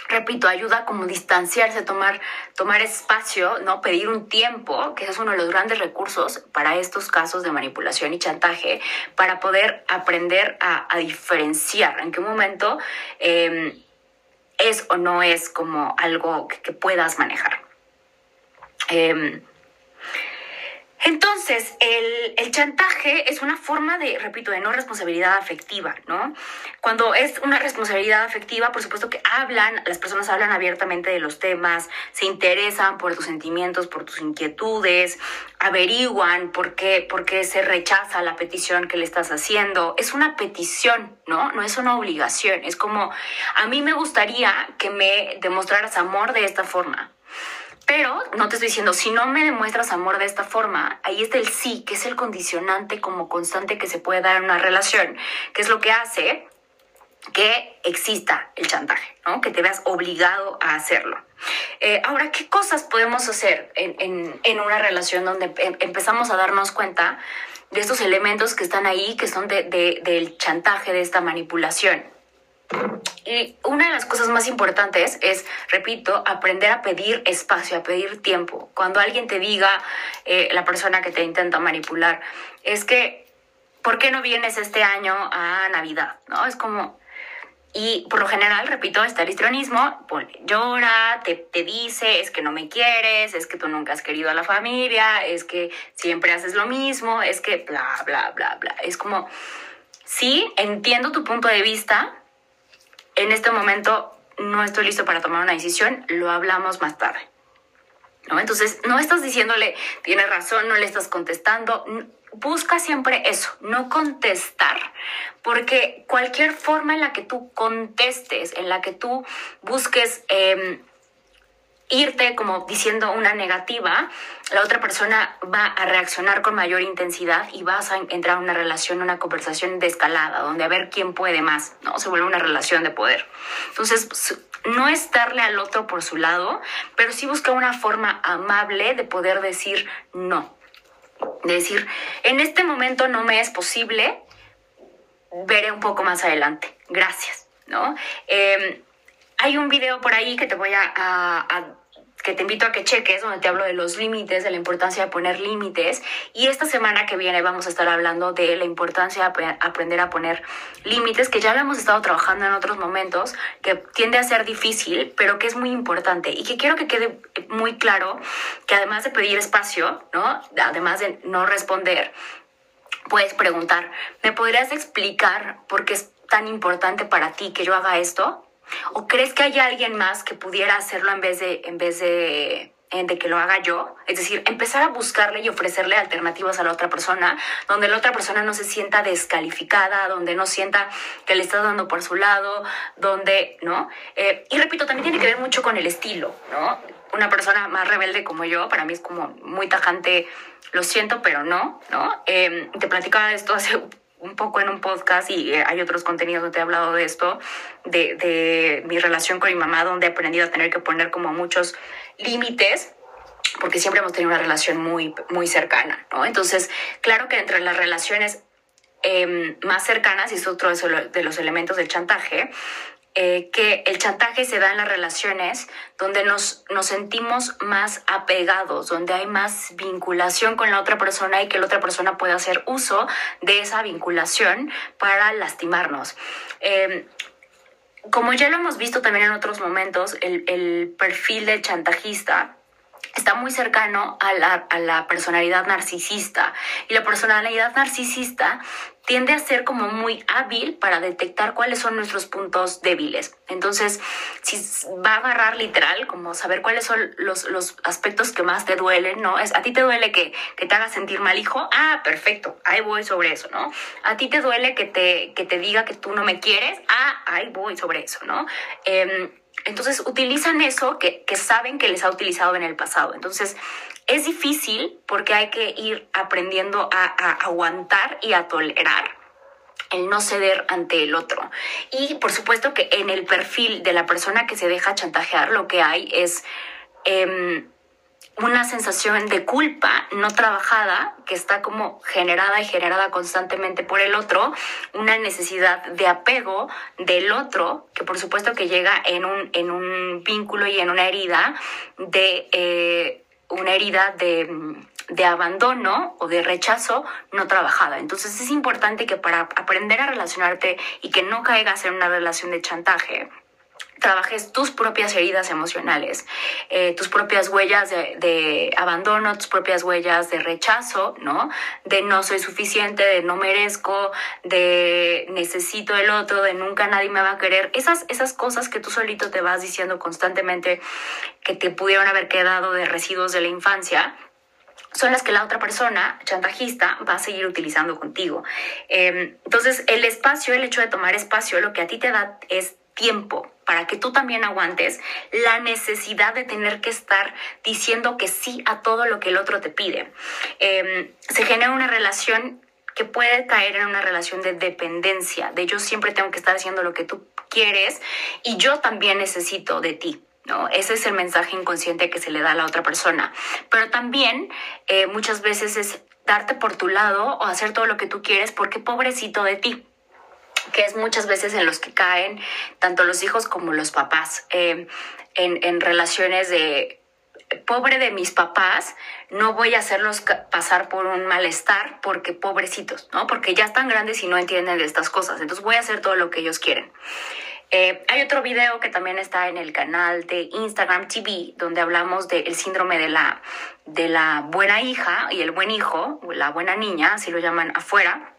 repito, 0.10 0.48
ayuda 0.48 0.86
como 0.86 1.06
distanciarse, 1.06 1.84
tomar, 1.84 2.20
tomar 2.56 2.82
espacio, 2.82 3.60
¿no? 3.60 3.80
Pedir 3.82 4.10
un 4.10 4.28
tiempo, 4.28 4.96
que 4.96 5.06
es 5.06 5.18
uno 5.20 5.32
de 5.32 5.38
los 5.38 5.50
grandes 5.50 5.80
recursos 5.80 6.40
para 6.52 6.76
estos 6.78 7.10
casos 7.10 7.44
de 7.44 7.52
manipulación 7.52 8.14
y 8.14 8.20
chantaje, 8.20 8.82
para 9.16 9.40
poder 9.40 9.86
aprender 9.88 10.58
a, 10.60 10.88
diferenciar 10.98 12.02
en 12.02 12.12
qué 12.12 12.20
momento 12.20 12.80
em, 13.20 13.74
es 14.58 14.86
o 14.90 14.98
no 14.98 15.24
es 15.24 15.50
como 15.50 15.96
algo 15.98 16.48
que, 16.48 16.74
puedas 16.74 17.20
manejar. 17.20 17.62
Em, 18.90 19.42
entonces, 21.06 21.76
el, 21.80 22.52
chantaje 22.52 23.32
es 23.32 23.42
una 23.42 23.56
forma 23.56 23.98
de, 23.98 24.18
repito, 24.20 24.52
de 24.52 24.60
no 24.60 24.72
responsabilidad 24.72 25.38
afectiva, 25.38 25.96
¿no? 26.08 26.34
Cuando 26.82 27.14
es 27.14 27.40
una 27.40 27.60
responsabilidad 27.60 28.24
afectiva, 28.26 28.72
por 28.72 28.82
supuesto 28.82 29.10
que 29.10 29.22
hablan, 29.24 29.82
las 29.86 29.98
personas 29.98 30.30
hablan 30.30 30.52
abiertamente 30.52 31.10
de 31.12 31.20
los 31.20 31.40
temas, 31.40 31.90
se 32.12 32.26
interesan 32.26 32.98
por 32.98 33.16
tus 33.16 33.26
sentimientos, 33.26 33.88
por 33.88 34.04
tus 34.04 34.20
inquietudes, 34.20 35.20
averiguan 35.60 36.52
por 36.52 36.76
qué, 36.76 37.06
por 37.08 37.24
qué 37.24 37.44
se 37.44 37.62
rechaza 37.62 38.22
la 38.22 38.36
petición 38.36 38.88
que 38.88 38.98
le 38.98 39.06
estás 39.06 39.32
haciendo. 39.32 39.96
Es 39.98 40.14
una 40.14 40.36
petición, 40.36 41.18
¿no? 41.28 41.52
No 41.54 41.62
es 41.62 41.78
una 41.78 41.98
obligación. 41.98 42.62
Es 42.64 42.76
como, 42.76 43.12
a 43.56 43.68
mí 43.68 43.82
me 43.82 43.94
gustaría 43.94 44.52
que 44.78 44.90
me 44.90 45.38
demostraras 45.40 45.98
amor 45.98 46.34
de 46.34 46.44
esta 46.44 46.64
forma. 46.64 47.14
Pero 47.90 48.24
no 48.38 48.48
te 48.48 48.58
estoy 48.58 48.68
diciendo, 48.68 48.94
si 48.94 49.10
no 49.10 49.26
me 49.26 49.44
demuestras 49.44 49.92
amor 49.92 50.20
de 50.20 50.26
esta 50.26 50.44
forma, 50.44 51.00
ahí 51.02 51.24
está 51.24 51.40
el 51.40 51.48
sí, 51.48 51.84
que 51.88 51.96
es 51.96 52.06
el 52.06 52.16
condicionante 52.16 53.02
como 53.02 53.28
constante 53.28 53.80
que 53.80 53.88
se 53.88 53.98
puede 53.98 54.22
dar 54.22 54.36
en 54.36 54.44
una 54.44 54.60
relación, 54.60 55.18
que 55.56 55.64
es 55.64 55.70
lo 55.70 55.80
que 55.80 55.92
hace 55.92 56.48
que 57.34 57.80
exista 57.84 58.52
el 58.56 58.68
chantaje, 58.68 59.18
¿no? 59.26 59.42
que 59.42 59.50
te 59.50 59.64
veas 59.64 59.82
obligado 59.86 60.60
a 60.62 60.76
hacerlo. 60.76 61.18
Eh, 61.80 62.00
ahora, 62.06 62.30
¿qué 62.30 62.48
cosas 62.48 62.84
podemos 62.84 63.28
hacer 63.28 63.72
en, 63.74 64.60
una 64.60 64.78
relación 64.78 65.26
donde 65.26 65.52
em, 65.58 65.76
empezamos 65.80 66.30
a 66.30 66.38
darnos 66.38 66.72
cuenta 66.72 67.18
de 67.72 67.80
estos 67.80 68.02
elementos 68.02 68.54
que 68.54 68.66
están 68.66 68.86
ahí, 68.86 69.18
que 69.18 69.28
son 69.28 69.48
del 69.48 70.38
chantaje, 70.38 70.94
de 70.94 71.02
esta 71.02 71.22
manipulación? 71.22 72.04
Y 73.26 73.58
una 73.64 73.88
de 73.88 73.94
las 73.94 74.06
cosas 74.06 74.28
más 74.30 74.48
importantes 74.48 75.18
es, 75.22 75.46
repito, 75.70 76.24
aprender 76.26 76.72
a 76.72 76.82
pedir 76.82 77.22
espacio, 77.26 77.78
a 77.78 77.84
pedir 77.84 78.22
tiempo. 78.22 78.70
Cuando 78.74 79.00
alguien 79.00 79.28
te 79.28 79.40
diga, 79.40 79.70
eh, 80.26 80.50
la 80.52 80.66
persona 80.66 81.02
que 81.02 81.12
te 81.12 81.24
intenta 81.24 81.60
manipular, 81.60 82.22
es 82.64 82.86
que, 82.86 83.28
¿por 83.82 83.98
qué 83.98 84.12
no 84.12 84.22
vienes 84.22 84.58
este 84.58 84.84
año 84.84 85.16
a 85.32 85.68
Navidad? 85.70 86.16
¿No? 86.28 86.46
Es 86.46 86.56
como, 86.56 87.00
y 87.74 88.08
por 88.10 88.20
lo 88.20 88.28
general, 88.28 88.68
repito, 88.68 89.04
está 89.04 89.24
el 89.24 89.30
histrionismo, 89.30 90.08
llora, 90.46 91.22
te, 91.24 91.36
te, 91.36 91.64
dice, 91.64 92.20
es 92.20 92.32
que 92.32 92.42
no 92.42 92.52
me 92.52 92.68
quieres, 92.68 93.36
es 93.36 93.46
que 93.46 93.58
tú 93.58 93.68
nunca 93.68 93.94
has 93.94 94.02
querido 94.02 94.30
a 94.32 94.34
la 94.34 94.44
familia, 94.44 95.26
es 95.26 95.44
que 95.44 95.72
siempre 95.94 96.32
haces 96.32 96.56
lo 96.56 96.66
mismo, 96.66 97.22
es 97.22 97.42
que 97.42 97.58
bla, 97.58 98.02
bla, 98.06 98.32
bla, 98.32 98.58
bla. 98.60 98.76
Es 98.82 98.98
como, 98.98 99.30
sí, 100.04 100.52
entiendo 100.58 101.12
tu 101.12 101.24
punto 101.24 101.48
de 101.48 101.62
vista, 101.62 102.19
en 103.20 103.32
este 103.32 103.52
momento 103.52 104.12
no 104.38 104.64
estoy 104.64 104.86
listo 104.86 105.04
para 105.04 105.22
tomar 105.22 105.44
una 105.44 105.54
decisión, 105.54 106.06
lo 106.08 106.32
hablamos 106.32 106.82
más 106.82 106.98
tarde. 106.98 107.20
¿No? 108.30 108.40
Entonces, 108.40 108.80
no 108.88 109.00
estás 109.00 109.22
diciéndole, 109.22 109.76
tiene 110.04 110.26
razón, 110.26 110.68
no 110.70 110.76
le 110.76 110.86
estás 110.86 111.08
contestando. 111.08 111.86
Busca 112.32 112.80
siempre 112.80 113.24
eso, 113.26 113.50
no 113.60 113.90
contestar, 113.90 114.78
porque 115.42 116.06
cualquier 116.08 116.54
forma 116.54 116.94
en 116.94 117.02
la 117.02 117.12
que 117.12 117.24
tú 117.24 117.52
contestes, 117.54 118.54
en 118.56 118.70
la 118.70 118.82
que 118.82 118.94
tú 118.94 119.26
busques 119.64 120.24
em, 120.28 120.82
irte 121.90 122.36
como 122.36 122.66
diciendo 122.68 123.12
una 123.12 123.34
negativa, 123.34 124.10
la 124.52 124.62
otra 124.62 124.80
persona 124.80 125.36
va 125.54 125.66
a 125.66 125.86
reaccionar 125.86 126.42
con 126.42 126.56
mayor 126.56 126.82
intensidad 126.82 127.50
y 127.52 127.64
vas 127.64 127.92
a 127.92 127.98
entrar 127.98 128.38
a 128.38 128.40
una 128.40 128.54
relación, 128.54 129.02
una 129.02 129.18
conversación 129.20 129.80
de 129.80 129.88
escalada, 129.88 130.42
donde 130.42 130.64
a 130.64 130.68
ver 130.68 130.90
quién 130.90 131.14
puede 131.14 131.42
más, 131.42 131.74
¿no? 131.82 131.98
Se 132.00 132.10
vuelve 132.10 132.28
una 132.28 132.40
relación 132.40 132.84
de 132.84 132.92
poder. 132.92 133.26
Entonces, 133.70 134.08
no 134.66 134.88
es 134.88 135.10
darle 135.12 135.42
al 135.42 135.58
otro 135.60 135.88
por 135.88 136.04
su 136.04 136.18
lado, 136.18 136.62
pero 136.96 137.12
sí 137.12 137.26
buscar 137.26 137.56
una 137.56 137.74
forma 137.74 138.20
amable 138.24 138.94
de 138.94 139.04
poder 139.04 139.42
decir 139.42 139.90
no. 140.14 140.56
De 141.44 141.54
decir, 141.54 141.88
en 142.24 142.40
este 142.40 142.64
momento 142.64 143.08
no 143.08 143.24
me 143.24 143.40
es 143.40 143.50
posible, 143.50 144.22
veré 145.46 145.72
un 145.72 145.80
poco 145.80 146.04
más 146.04 146.24
adelante. 146.24 146.78
Gracias, 146.90 147.48
¿no? 147.68 147.96
Em, 148.28 148.82
hay 149.38 149.58
un 149.58 149.70
video 149.70 150.02
por 150.02 150.14
ahí 150.14 150.36
que 150.36 150.48
te 150.48 150.56
voy 150.56 150.72
a, 150.74 151.76
te 152.34 152.42
invito 152.42 152.66
a 152.66 152.72
que 152.72 152.84
cheques, 152.84 153.22
donde 153.22 153.40
te 153.40 153.48
hablo 153.48 153.64
de 153.64 153.74
los 153.74 153.98
límites, 153.98 154.44
de 154.44 154.52
la 154.52 154.58
importancia 154.58 155.06
de 155.06 155.12
poner 155.12 155.40
límites. 155.40 156.02
Y 156.34 156.48
esta 156.48 156.66
semana 156.66 157.06
que 157.06 157.18
viene 157.18 157.42
vamos 157.42 157.68
a 157.68 157.70
estar 157.70 157.88
hablando 157.88 158.34
de 158.34 158.56
la 158.56 158.66
importancia 158.66 159.30
de 159.30 159.46
aprender 159.60 160.00
a 160.00 160.10
poner 160.10 160.44
límites, 160.84 161.30
que 161.30 161.40
ya 161.40 161.54
lo 161.54 161.62
hemos 161.62 161.78
estado 161.78 162.02
trabajando 162.02 162.46
en 162.46 162.54
otros 162.54 162.78
momentos, 162.78 163.34
que 163.62 163.76
tiende 163.76 164.18
a 164.18 164.24
ser 164.24 164.46
difícil, 164.46 165.14
pero 165.18 165.40
que 165.40 165.48
es 165.48 165.56
muy 165.56 165.72
importante. 165.72 166.32
Y 166.32 166.44
que 166.44 166.58
quiero 166.58 166.76
que 166.76 166.88
quede 166.88 167.20
muy 167.50 167.78
claro 167.78 168.20
que 168.66 168.76
además 168.76 169.04
de 169.04 169.12
pedir 169.12 169.38
espacio, 169.38 170.04
¿no? 170.14 170.42
Además 170.58 171.00
de 171.00 171.20
no 171.24 171.46
responder, 171.46 172.14
puedes 173.10 173.34
preguntar, 173.34 173.92
¿me 174.24 174.32
podrías 174.32 174.72
explicar 174.72 175.60
por 175.68 175.86
qué, 175.86 175.98
tan 176.30 176.48
importante 176.48 177.06
para 177.06 177.34
ti 177.34 177.52
que 177.52 177.66
yo 177.66 177.76
haga 177.76 177.98
esto? 177.98 178.46
¿O 178.94 179.08
crees 179.08 179.34
que 179.34 179.44
hay 179.44 179.60
alguien 179.60 179.96
más 179.96 180.24
que 180.24 180.36
pudiera 180.36 180.76
hacerlo 180.76 181.12
en 181.12 181.22
vez 181.22 181.40
de, 181.40 181.62
en 181.66 181.78
vez 181.78 182.00
de 182.00 182.74
de 182.92 183.20
que 183.20 183.30
lo 183.30 183.38
haga 183.38 183.62
yo, 183.62 183.96
es 184.08 184.18
decir, 184.18 184.42
empezar 184.48 184.82
a 184.82 184.88
buscarle 184.88 185.42
y 185.42 185.50
ofrecerle 185.50 185.96
alternativas 185.96 186.60
a 186.60 186.64
la 186.64 186.72
otra 186.72 186.90
persona, 186.90 187.38
donde 187.68 187.88
la 187.88 187.98
otra 187.98 188.12
persona 188.12 188.42
no 188.42 188.54
se 188.54 188.64
sienta 188.64 189.04
descalificada, 189.04 190.08
donde 190.08 190.34
no 190.36 190.48
sienta 190.48 190.90
que 191.26 191.36
le 191.36 191.44
estás 191.44 191.64
dando 191.64 191.88
por 191.88 192.02
su 192.02 192.16
lado, 192.16 192.64
donde, 192.98 193.58
¿no? 193.62 193.90
Eh, 194.16 194.46
y 194.50 194.58
repito, 194.58 194.88
también 194.88 195.04
tiene 195.04 195.20
que 195.20 195.28
ver 195.28 195.40
mucho 195.40 195.62
con 195.62 195.78
el 195.78 195.86
estilo, 195.86 196.36
¿no? 196.52 196.80
Una 197.14 197.30
persona 197.30 197.68
más 197.68 197.88
rebelde 197.88 198.24
como 198.24 198.44
yo, 198.44 198.70
para 198.70 198.86
mí 198.86 198.94
es 198.94 199.00
como 199.00 199.30
muy 199.44 199.68
tajante, 199.70 200.28
lo 200.72 200.82
siento, 200.82 201.22
pero 201.22 201.44
no, 201.44 201.80
¿no? 201.92 202.24
Eh, 202.26 202.72
te 202.80 202.88
platicaba 202.88 203.34
esto 203.34 203.54
hace 203.54 203.80
un 204.20 204.36
poco 204.36 204.60
en 204.60 204.70
un 204.70 204.82
podcast 204.82 205.30
y 205.30 205.54
eh, 205.54 205.64
hay 205.66 205.82
otros 205.82 206.04
contenidos 206.04 206.44
donde 206.44 206.60
he 206.60 206.62
hablado 206.62 206.94
de 206.94 207.04
esto, 207.04 207.40
de, 207.86 208.84
mi 208.86 209.00
relación 209.00 209.40
con 209.40 209.50
mi 209.50 209.56
mamá, 209.56 209.84
donde 209.84 210.08
he 210.08 210.10
aprendido 210.10 210.46
a 210.46 210.52
tener 210.52 210.70
que 210.70 210.80
poner 210.80 211.12
como 211.12 211.34
muchos 211.34 211.76
límites 212.18 212.94
porque 213.60 213.80
siempre 213.80 214.00
hemos 214.00 214.14
tenido 214.14 214.30
una 214.30 214.40
relación 214.40 214.78
muy, 214.78 215.16
muy 215.30 215.48
cercana, 215.48 216.06
¿no? 216.12 216.26
Entonces, 216.26 216.70
claro 217.02 217.28
que 217.28 217.40
entre 217.40 217.60
las 217.60 217.78
relaciones 217.78 218.44
eh, 219.02 219.58
más 219.64 219.86
cercanas, 219.86 220.32
y 220.32 220.36
es 220.36 220.46
otro 220.46 220.70
de 220.70 221.24
los 221.24 221.38
elementos 221.40 221.78
del 221.78 221.88
chantaje, 221.88 222.52
eh, 223.16 223.50
que 223.52 223.84
el 223.88 223.98
chantaje 223.98 224.46
se 224.46 224.60
da 224.60 224.72
en 224.72 224.78
las 224.78 224.88
relaciones 224.88 225.68
donde 225.98 226.24
nos, 226.24 226.64
nos 226.70 226.86
sentimos 226.86 227.56
más 227.60 228.04
apegados, 228.08 228.88
donde 228.88 229.14
hay 229.14 229.26
más 229.26 229.76
vinculación 229.76 230.56
con 230.56 230.70
la 230.70 230.80
otra 230.80 230.98
persona 230.98 231.42
y 231.42 231.50
que 231.50 231.60
la 231.60 231.66
otra 231.66 231.80
persona 231.80 232.18
puede 232.18 232.34
hacer 232.34 232.64
uso 232.68 233.08
de 233.42 233.62
esa 233.62 233.82
vinculación 233.82 234.72
para 235.00 235.34
lastimarnos. 235.34 236.16
Eh, 236.62 237.08
como 238.12 238.34
ya 238.34 238.50
lo 238.50 238.58
hemos 238.58 238.78
visto 238.78 239.02
también 239.02 239.26
en 239.26 239.32
otros 239.32 239.60
momentos, 239.60 240.16
el, 240.22 240.46
el 240.48 240.96
perfil 240.98 241.46
del 241.46 241.62
chantajista 241.62 242.59
está 243.16 243.36
muy 243.36 243.52
cercano 243.52 244.18
a 244.20 244.34
la, 244.34 244.68
a 244.70 244.80
la, 244.80 245.08
personalidad 245.08 245.68
narcisista. 245.68 246.54
Y 246.88 246.94
la 246.94 247.04
personalidad 247.04 247.76
narcisista 247.76 248.60
tiende 249.06 249.34
a 249.34 249.40
ser 249.40 249.64
como 249.64 249.88
muy 249.88 250.24
hábil 250.28 250.76
para 250.76 251.00
detectar 251.00 251.56
cuáles 251.56 251.80
son 251.80 251.96
nuestros 251.96 252.28
puntos 252.28 252.82
débiles. 252.82 253.36
Entonces, 253.48 254.00
si 254.44 254.58
va 255.04 255.16
a 255.16 255.18
agarrar 255.18 255.58
literal, 255.58 256.06
como 256.06 256.36
saber 256.36 256.62
cuáles 256.62 256.86
son 256.86 257.16
los, 257.18 257.46
los 257.46 257.76
aspectos 257.84 258.32
que 258.32 258.44
más 258.44 258.66
te 258.66 258.76
duelen, 258.76 259.22
¿no? 259.22 259.40
Es, 259.40 259.56
a 259.56 259.64
ti 259.64 259.74
te 259.74 259.82
duele 259.82 260.12
que, 260.12 260.32
que, 260.56 260.68
te 260.68 260.76
haga 260.76 260.90
sentir 260.90 261.20
mal, 261.22 261.40
hijo. 261.40 261.68
Ah, 261.74 262.02
perfecto, 262.04 262.60
ahí 262.66 262.82
voy 262.82 263.04
sobre 263.04 263.32
eso, 263.32 263.50
¿no? 263.52 263.72
A 264.04 264.16
ti 264.16 264.30
te 264.30 264.42
duele 264.42 264.76
que 264.76 264.86
te, 264.86 265.34
que 265.34 265.46
te 265.46 265.58
diga 265.58 265.86
que 265.86 265.96
tú 265.96 266.14
no 266.14 266.24
me 266.24 266.40
quieres. 266.40 266.80
Ah, 266.88 267.24
ahí 267.26 267.50
voy 267.50 267.78
sobre 267.78 268.04
eso, 268.04 268.20
¿no? 268.26 268.46
Eh, 268.86 269.39
entonces 269.66 270.02
utilizan 270.06 270.62
eso 270.62 271.00
que, 271.00 271.24
que, 271.26 271.36
saben 271.36 271.78
que 271.78 271.90
les 271.90 272.04
ha 272.04 272.10
utilizado 272.10 272.56
en 272.56 272.64
el 272.64 272.76
pasado. 272.76 273.14
Entonces 273.14 273.56
es 274.08 274.26
difícil 274.26 275.00
porque 275.08 275.34
hay 275.34 275.50
que 275.50 275.74
ir 275.78 276.10
aprendiendo 276.14 276.90
a, 276.92 277.06
aguantar 277.46 278.18
y 278.22 278.34
a 278.34 278.48
tolerar 278.48 279.18
el 279.92 280.10
no 280.10 280.22
ceder 280.22 280.66
ante 280.68 281.04
el 281.04 281.16
otro. 281.16 281.50
Y 281.92 282.16
por 282.16 282.32
supuesto 282.32 282.74
que 282.74 282.90
en 282.92 283.10
el 283.10 283.26
perfil 283.26 283.84
de 283.84 283.94
la 283.94 284.06
persona 284.06 284.48
que 284.48 284.56
se 284.56 284.68
deja 284.68 284.96
chantajear 284.96 285.52
lo 285.52 285.68
que 285.68 285.82
hay 285.82 286.10
es... 286.14 286.44
Eh, 287.06 287.66
una 288.42 288.64
sensación 288.64 289.28
de 289.28 289.46
culpa 289.46 290.08
no 290.12 290.30
trabajada 290.32 291.16
que 291.26 291.36
está 291.36 291.62
como 291.62 292.02
generada 292.02 292.62
y 292.62 292.66
generada 292.66 293.12
constantemente 293.12 293.84
por 293.84 294.00
el 294.00 294.16
otro, 294.16 294.54
una 294.94 295.18
necesidad 295.18 295.86
de 295.88 296.08
apego 296.08 296.70
del 296.98 297.32
otro, 297.32 297.88
que 297.94 298.04
por 298.04 298.18
supuesto 298.18 298.54
que 298.54 298.68
llega 298.68 298.94
en 299.06 299.26
un, 299.26 299.50
en 299.54 299.72
un 299.72 300.24
vínculo 300.24 300.68
y 300.68 300.80
en 300.80 300.90
una 300.90 301.08
herida 301.08 301.56
de 301.98 302.50
eh, 302.52 303.26
una 303.50 303.74
herida 303.74 304.14
de, 304.18 304.48
de 305.10 305.26
abandono 305.26 306.16
o 306.20 306.28
de 306.28 306.42
rechazo 306.44 307.04
no 307.32 307.48
trabajada. 307.48 307.98
Entonces 307.98 308.40
es 308.40 308.50
importante 308.52 309.06
que 309.06 309.18
para 309.18 309.42
aprender 309.42 310.00
a 310.00 310.08
relacionarte 310.08 310.78
y 311.02 311.10
que 311.10 311.24
no 311.24 311.44
caigas 311.44 311.84
en 311.86 311.96
una 311.96 312.10
relación 312.10 312.52
de 312.52 312.62
chantaje, 312.62 313.30
trabajes 314.00 314.52
tus 314.52 314.72
propias 314.72 315.16
heridas 315.16 315.50
emocionales, 315.50 316.26
eh, 316.70 316.94
tus 316.96 317.10
propias 317.10 317.50
huellas 317.50 317.90
de, 317.90 318.74
abandono, 318.78 319.36
tus 319.38 319.48
propias 319.48 319.84
huellas 319.84 320.30
de 320.30 320.40
rechazo, 320.40 321.16
¿no? 321.20 321.50
De 321.86 322.02
no 322.02 322.24
soy 322.24 322.40
suficiente, 322.40 323.06
de 323.06 323.22
no 323.22 323.36
merezco, 323.36 324.12
de 324.44 325.28
necesito 325.30 325.96
el 325.96 326.10
otro, 326.10 326.42
de 326.42 326.54
nunca 326.54 326.88
nadie 326.88 327.10
me 327.10 327.22
va 327.22 327.32
a 327.32 327.38
querer. 327.38 327.72
Esas, 327.74 328.06
esas 328.08 328.34
cosas 328.34 328.70
que 328.70 328.80
tú 328.80 328.90
solito 328.90 329.30
te 329.30 329.42
vas 329.42 329.62
diciendo 329.62 330.00
constantemente 330.00 330.82
que 331.42 331.56
te 331.56 331.70
pudieron 331.70 332.08
haber 332.08 332.28
quedado 332.28 332.74
de 332.74 332.86
residuos 332.86 333.32
de 333.32 333.42
la 333.42 333.48
infancia, 333.48 334.16
son 334.94 335.12
las 335.12 335.22
que 335.22 335.32
la 335.32 335.44
otra 335.44 335.60
persona 335.60 336.20
chantajista 336.24 336.98
va 337.08 337.16
a 337.16 337.20
seguir 337.20 337.46
utilizando 337.46 338.00
contigo. 338.00 338.44
Eh, 338.88 339.38
entonces, 339.46 339.84
el 339.88 340.04
espacio, 340.04 340.54
el 340.54 340.64
hecho 340.64 340.82
de 340.82 340.88
tomar 340.88 341.16
espacio, 341.16 341.62
lo 341.62 341.74
que 341.74 341.82
a 341.82 341.88
ti 341.88 342.00
te 342.00 342.12
da 342.12 342.40
es 342.50 342.76
tiempo 342.96 343.52
para 343.70 343.86
que 343.86 343.98
tú 343.98 344.12
también 344.12 344.44
aguantes 344.44 345.00
la 345.32 345.60
necesidad 345.60 346.34
de 346.34 346.44
tener 346.44 346.82
que 346.82 346.90
estar 346.90 347.36
diciendo 347.64 348.18
que 348.18 348.28
sí 348.28 348.64
a 348.66 348.82
todo 348.82 349.06
lo 349.06 349.20
que 349.20 349.30
el 349.30 349.38
otro 349.38 349.62
te 349.62 349.70
pide. 349.70 350.12
Eh, 350.58 351.14
se 351.20 351.46
genera 351.46 351.70
una 351.70 351.86
relación 351.86 352.66
que 352.96 353.06
puede 353.06 353.46
caer 353.46 353.76
en 353.76 353.86
una 353.86 354.02
relación 354.02 354.42
de 354.42 354.54
dependencia, 354.54 355.52
de 355.52 355.68
yo 355.68 355.78
siempre 355.78 356.14
tengo 356.14 356.32
que 356.32 356.40
estar 356.40 356.56
haciendo 356.56 356.82
lo 356.82 356.96
que 356.96 357.04
tú 357.04 357.28
quieres 357.48 358.02
y 358.44 358.58
yo 358.58 358.80
también 358.80 359.20
necesito 359.20 359.82
de 359.82 359.94
ti. 359.94 360.20
¿No? 360.46 360.68
Ese 360.70 360.96
es 360.96 361.06
el 361.06 361.14
mensaje 361.14 361.56
inconsciente 361.56 362.10
que 362.10 362.18
se 362.18 362.32
le 362.32 362.40
da 362.40 362.54
a 362.54 362.56
la 362.56 362.66
otra 362.66 362.82
persona. 362.82 363.32
Pero 363.70 363.92
también 363.92 364.50
eh, 364.88 365.06
muchas 365.06 365.44
veces 365.44 365.78
es 365.78 366.02
darte 366.26 366.56
por 366.56 366.76
tu 366.76 366.88
lado 366.88 367.38
o 367.38 367.44
hacer 367.44 367.72
todo 367.72 367.86
lo 367.86 367.98
que 367.98 368.08
tú 368.08 368.24
quieres 368.24 368.52
porque 368.52 368.80
pobrecito 368.80 369.44
de 369.44 369.58
ti 369.58 369.86
que 370.72 370.82
es 370.82 370.96
muchas 370.96 371.28
veces 371.28 371.54
en 371.54 371.66
los 371.66 371.80
que 371.80 371.94
caen 371.94 372.40
tanto 372.80 373.04
los 373.04 373.24
hijos 373.24 373.48
como 373.48 373.74
los 373.74 373.92
papás, 373.92 374.46
eh, 374.50 374.88
en, 375.36 375.82
relaciones 375.82 376.50
de 376.50 377.02
pobre 377.66 377.98
de 377.98 378.12
mis 378.12 378.32
papás, 378.32 378.96
no 379.30 379.54
voy 379.54 379.74
a 379.74 379.80
hacerlos 379.80 380.24
pasar 380.52 380.90
por 380.90 381.06
un 381.06 381.26
malestar 381.26 382.00
porque 382.02 382.34
pobrecitos, 382.34 383.10
¿no? 383.14 383.26
Porque 383.28 383.54
ya 383.54 383.66
están 383.66 383.88
grandes 383.88 384.22
y 384.24 384.28
no 384.28 384.38
entienden 384.38 384.78
de 384.78 384.86
estas 384.86 385.10
cosas, 385.10 385.42
entonces 385.42 385.64
voy 385.64 385.76
a 385.76 385.80
hacer 385.80 386.02
todo 386.02 386.16
lo 386.16 386.30
que 386.30 386.42
ellos 386.42 386.60
quieren. 386.60 386.92
Eh, 387.72 388.04
hay 388.08 388.22
otro 388.24 388.42
video 388.42 388.80
que 388.80 388.90
también 388.90 389.20
está 389.20 389.48
en 389.48 389.58
el 389.58 389.72
canal 389.72 390.26
de 390.26 390.50
Instagram 390.52 391.08
TV, 391.08 391.54
donde 391.56 391.82
hablamos 391.82 392.28
del 392.28 392.56
síndrome 392.56 392.98
de 392.98 393.10
la, 393.10 393.42
de 393.86 394.10
la 394.10 394.46
buena 394.48 394.82
hija 394.82 395.28
y 395.32 395.42
el 395.42 395.52
buen 395.52 395.70
hijo, 395.70 396.20
la 396.34 396.50
buena 396.50 396.76
niña, 396.76 397.14
así 397.14 397.30
lo 397.30 397.38
llaman 397.38 397.72
afuera 397.76 398.34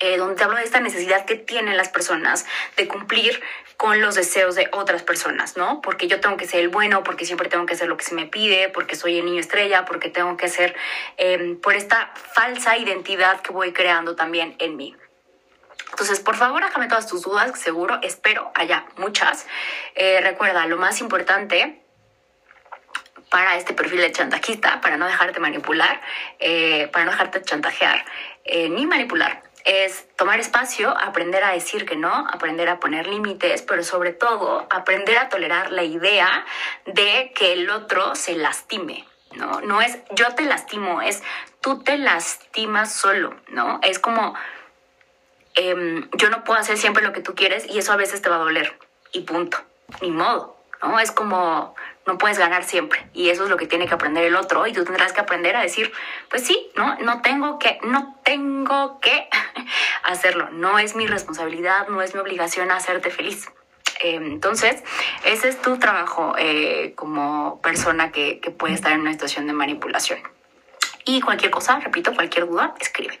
eh, 0.00 0.16
donde 0.16 0.44
hablo 0.44 0.56
de 0.56 0.64
esta 0.64 0.80
necesidad 0.80 1.24
que 1.24 1.34
tienen 1.34 1.76
las 1.76 1.88
personas 1.88 2.46
de 2.76 2.86
cumplir 2.86 3.42
con 3.76 4.00
los 4.00 4.14
deseos 4.14 4.54
de 4.54 4.68
otras 4.72 5.02
personas, 5.02 5.56
¿no? 5.56 5.80
Porque 5.80 6.08
yo 6.08 6.20
tengo 6.20 6.36
que 6.36 6.46
ser 6.46 6.60
el 6.60 6.68
bueno, 6.68 7.04
porque 7.04 7.24
siempre 7.24 7.48
tengo 7.48 7.66
que 7.66 7.74
hacer 7.74 7.88
lo 7.88 7.96
que 7.96 8.04
se 8.04 8.14
me 8.14 8.26
pide, 8.26 8.68
porque 8.68 8.96
soy 8.96 9.18
el 9.18 9.24
niño 9.24 9.40
estrella, 9.40 9.84
porque 9.84 10.08
tengo 10.08 10.36
que 10.36 10.48
ser 10.48 10.76
em, 11.16 11.60
por 11.60 11.74
esta 11.74 12.12
falsa 12.14 12.76
identidad 12.76 13.40
que 13.40 13.52
voy 13.52 13.72
creando 13.72 14.16
también 14.16 14.56
en 14.58 14.76
mí. 14.76 14.96
Entonces, 15.90 16.20
por 16.20 16.36
favor, 16.36 16.62
déjame 16.62 16.86
todas 16.86 17.06
tus 17.06 17.22
dudas, 17.22 17.58
seguro, 17.58 17.98
espero 18.02 18.52
haya 18.54 18.84
muchas. 18.96 19.46
Eh, 19.94 20.20
recuerda, 20.22 20.66
lo 20.66 20.76
más 20.76 21.00
importante 21.00 21.80
para 23.30 23.56
este 23.56 23.74
perfil 23.74 24.00
de 24.00 24.12
chantajista, 24.12 24.80
para 24.80 24.96
no 24.96 25.06
dejarte 25.06 25.38
manipular, 25.40 26.00
eh, 26.38 26.88
para 26.92 27.04
no 27.04 27.10
dejarte 27.10 27.42
chantajear, 27.42 28.04
ni 28.70 28.86
manipular, 28.86 29.42
es 29.64 30.06
tomar 30.16 30.40
espacio, 30.40 30.90
aprender 30.90 31.44
a 31.44 31.52
decir 31.52 31.86
que 31.86 31.96
no, 31.96 32.26
aprender 32.32 32.68
a 32.68 32.80
poner 32.80 33.06
límites, 33.06 33.62
pero 33.62 33.82
sobre 33.82 34.12
todo 34.12 34.66
aprender 34.70 35.18
a 35.18 35.28
tolerar 35.28 35.72
la 35.72 35.84
idea 35.84 36.44
de 36.86 37.32
que 37.34 37.52
el 37.52 37.70
otro 37.70 38.14
se 38.14 38.36
lastime. 38.36 39.06
No, 39.34 39.60
no 39.60 39.82
es 39.82 39.98
yo 40.12 40.34
te 40.34 40.44
lastimo, 40.44 41.02
es 41.02 41.22
tú 41.60 41.82
te 41.82 41.98
lastimas 41.98 42.94
solo, 42.94 43.36
¿no? 43.48 43.78
Es 43.82 43.98
como 43.98 44.34
eh, 45.54 46.08
yo 46.14 46.30
no 46.30 46.44
puedo 46.44 46.58
hacer 46.58 46.78
siempre 46.78 47.04
lo 47.04 47.12
que 47.12 47.20
tú 47.20 47.34
quieres 47.34 47.66
y 47.66 47.78
eso 47.78 47.92
a 47.92 47.96
veces 47.96 48.22
te 48.22 48.30
va 48.30 48.36
a 48.36 48.40
doler 48.40 48.78
y 49.12 49.22
punto, 49.22 49.58
ni 50.00 50.10
modo, 50.10 50.56
¿no? 50.82 50.98
Es 50.98 51.12
como 51.12 51.74
no 52.08 52.16
puedes 52.16 52.38
ganar 52.38 52.64
siempre 52.64 53.06
y 53.12 53.28
eso 53.28 53.44
es 53.44 53.50
lo 53.50 53.58
que 53.58 53.66
tiene 53.66 53.86
que 53.86 53.92
aprender 53.92 54.24
el 54.24 54.34
otro 54.34 54.66
y 54.66 54.72
tú 54.72 54.82
tendrás 54.82 55.12
que 55.12 55.20
aprender 55.20 55.54
a 55.56 55.60
decir, 55.60 55.92
pues 56.30 56.42
sí, 56.42 56.70
no, 56.74 56.96
no 57.00 57.20
tengo 57.20 57.58
que, 57.58 57.78
no 57.82 58.18
tengo 58.24 58.98
que 58.98 59.28
hacerlo, 60.04 60.48
no 60.50 60.78
es 60.78 60.96
mi 60.96 61.06
responsabilidad, 61.06 61.86
no 61.88 62.00
es 62.00 62.14
mi 62.14 62.20
obligación 62.20 62.70
hacerte 62.70 63.10
feliz. 63.10 63.52
Em, 64.00 64.24
entonces, 64.24 64.82
ese 65.24 65.50
es 65.50 65.60
tu 65.60 65.78
trabajo 65.78 66.34
eh, 66.38 66.94
como 66.96 67.60
persona 67.60 68.10
que, 68.10 68.40
que 68.40 68.50
puede 68.50 68.72
estar 68.72 68.92
en 68.92 69.02
una 69.02 69.12
situación 69.12 69.46
de 69.46 69.52
manipulación. 69.52 70.20
Y 71.04 71.20
cualquier 71.20 71.50
cosa, 71.50 71.78
repito, 71.78 72.14
cualquier 72.14 72.46
duda, 72.46 72.74
escribe. 72.80 73.20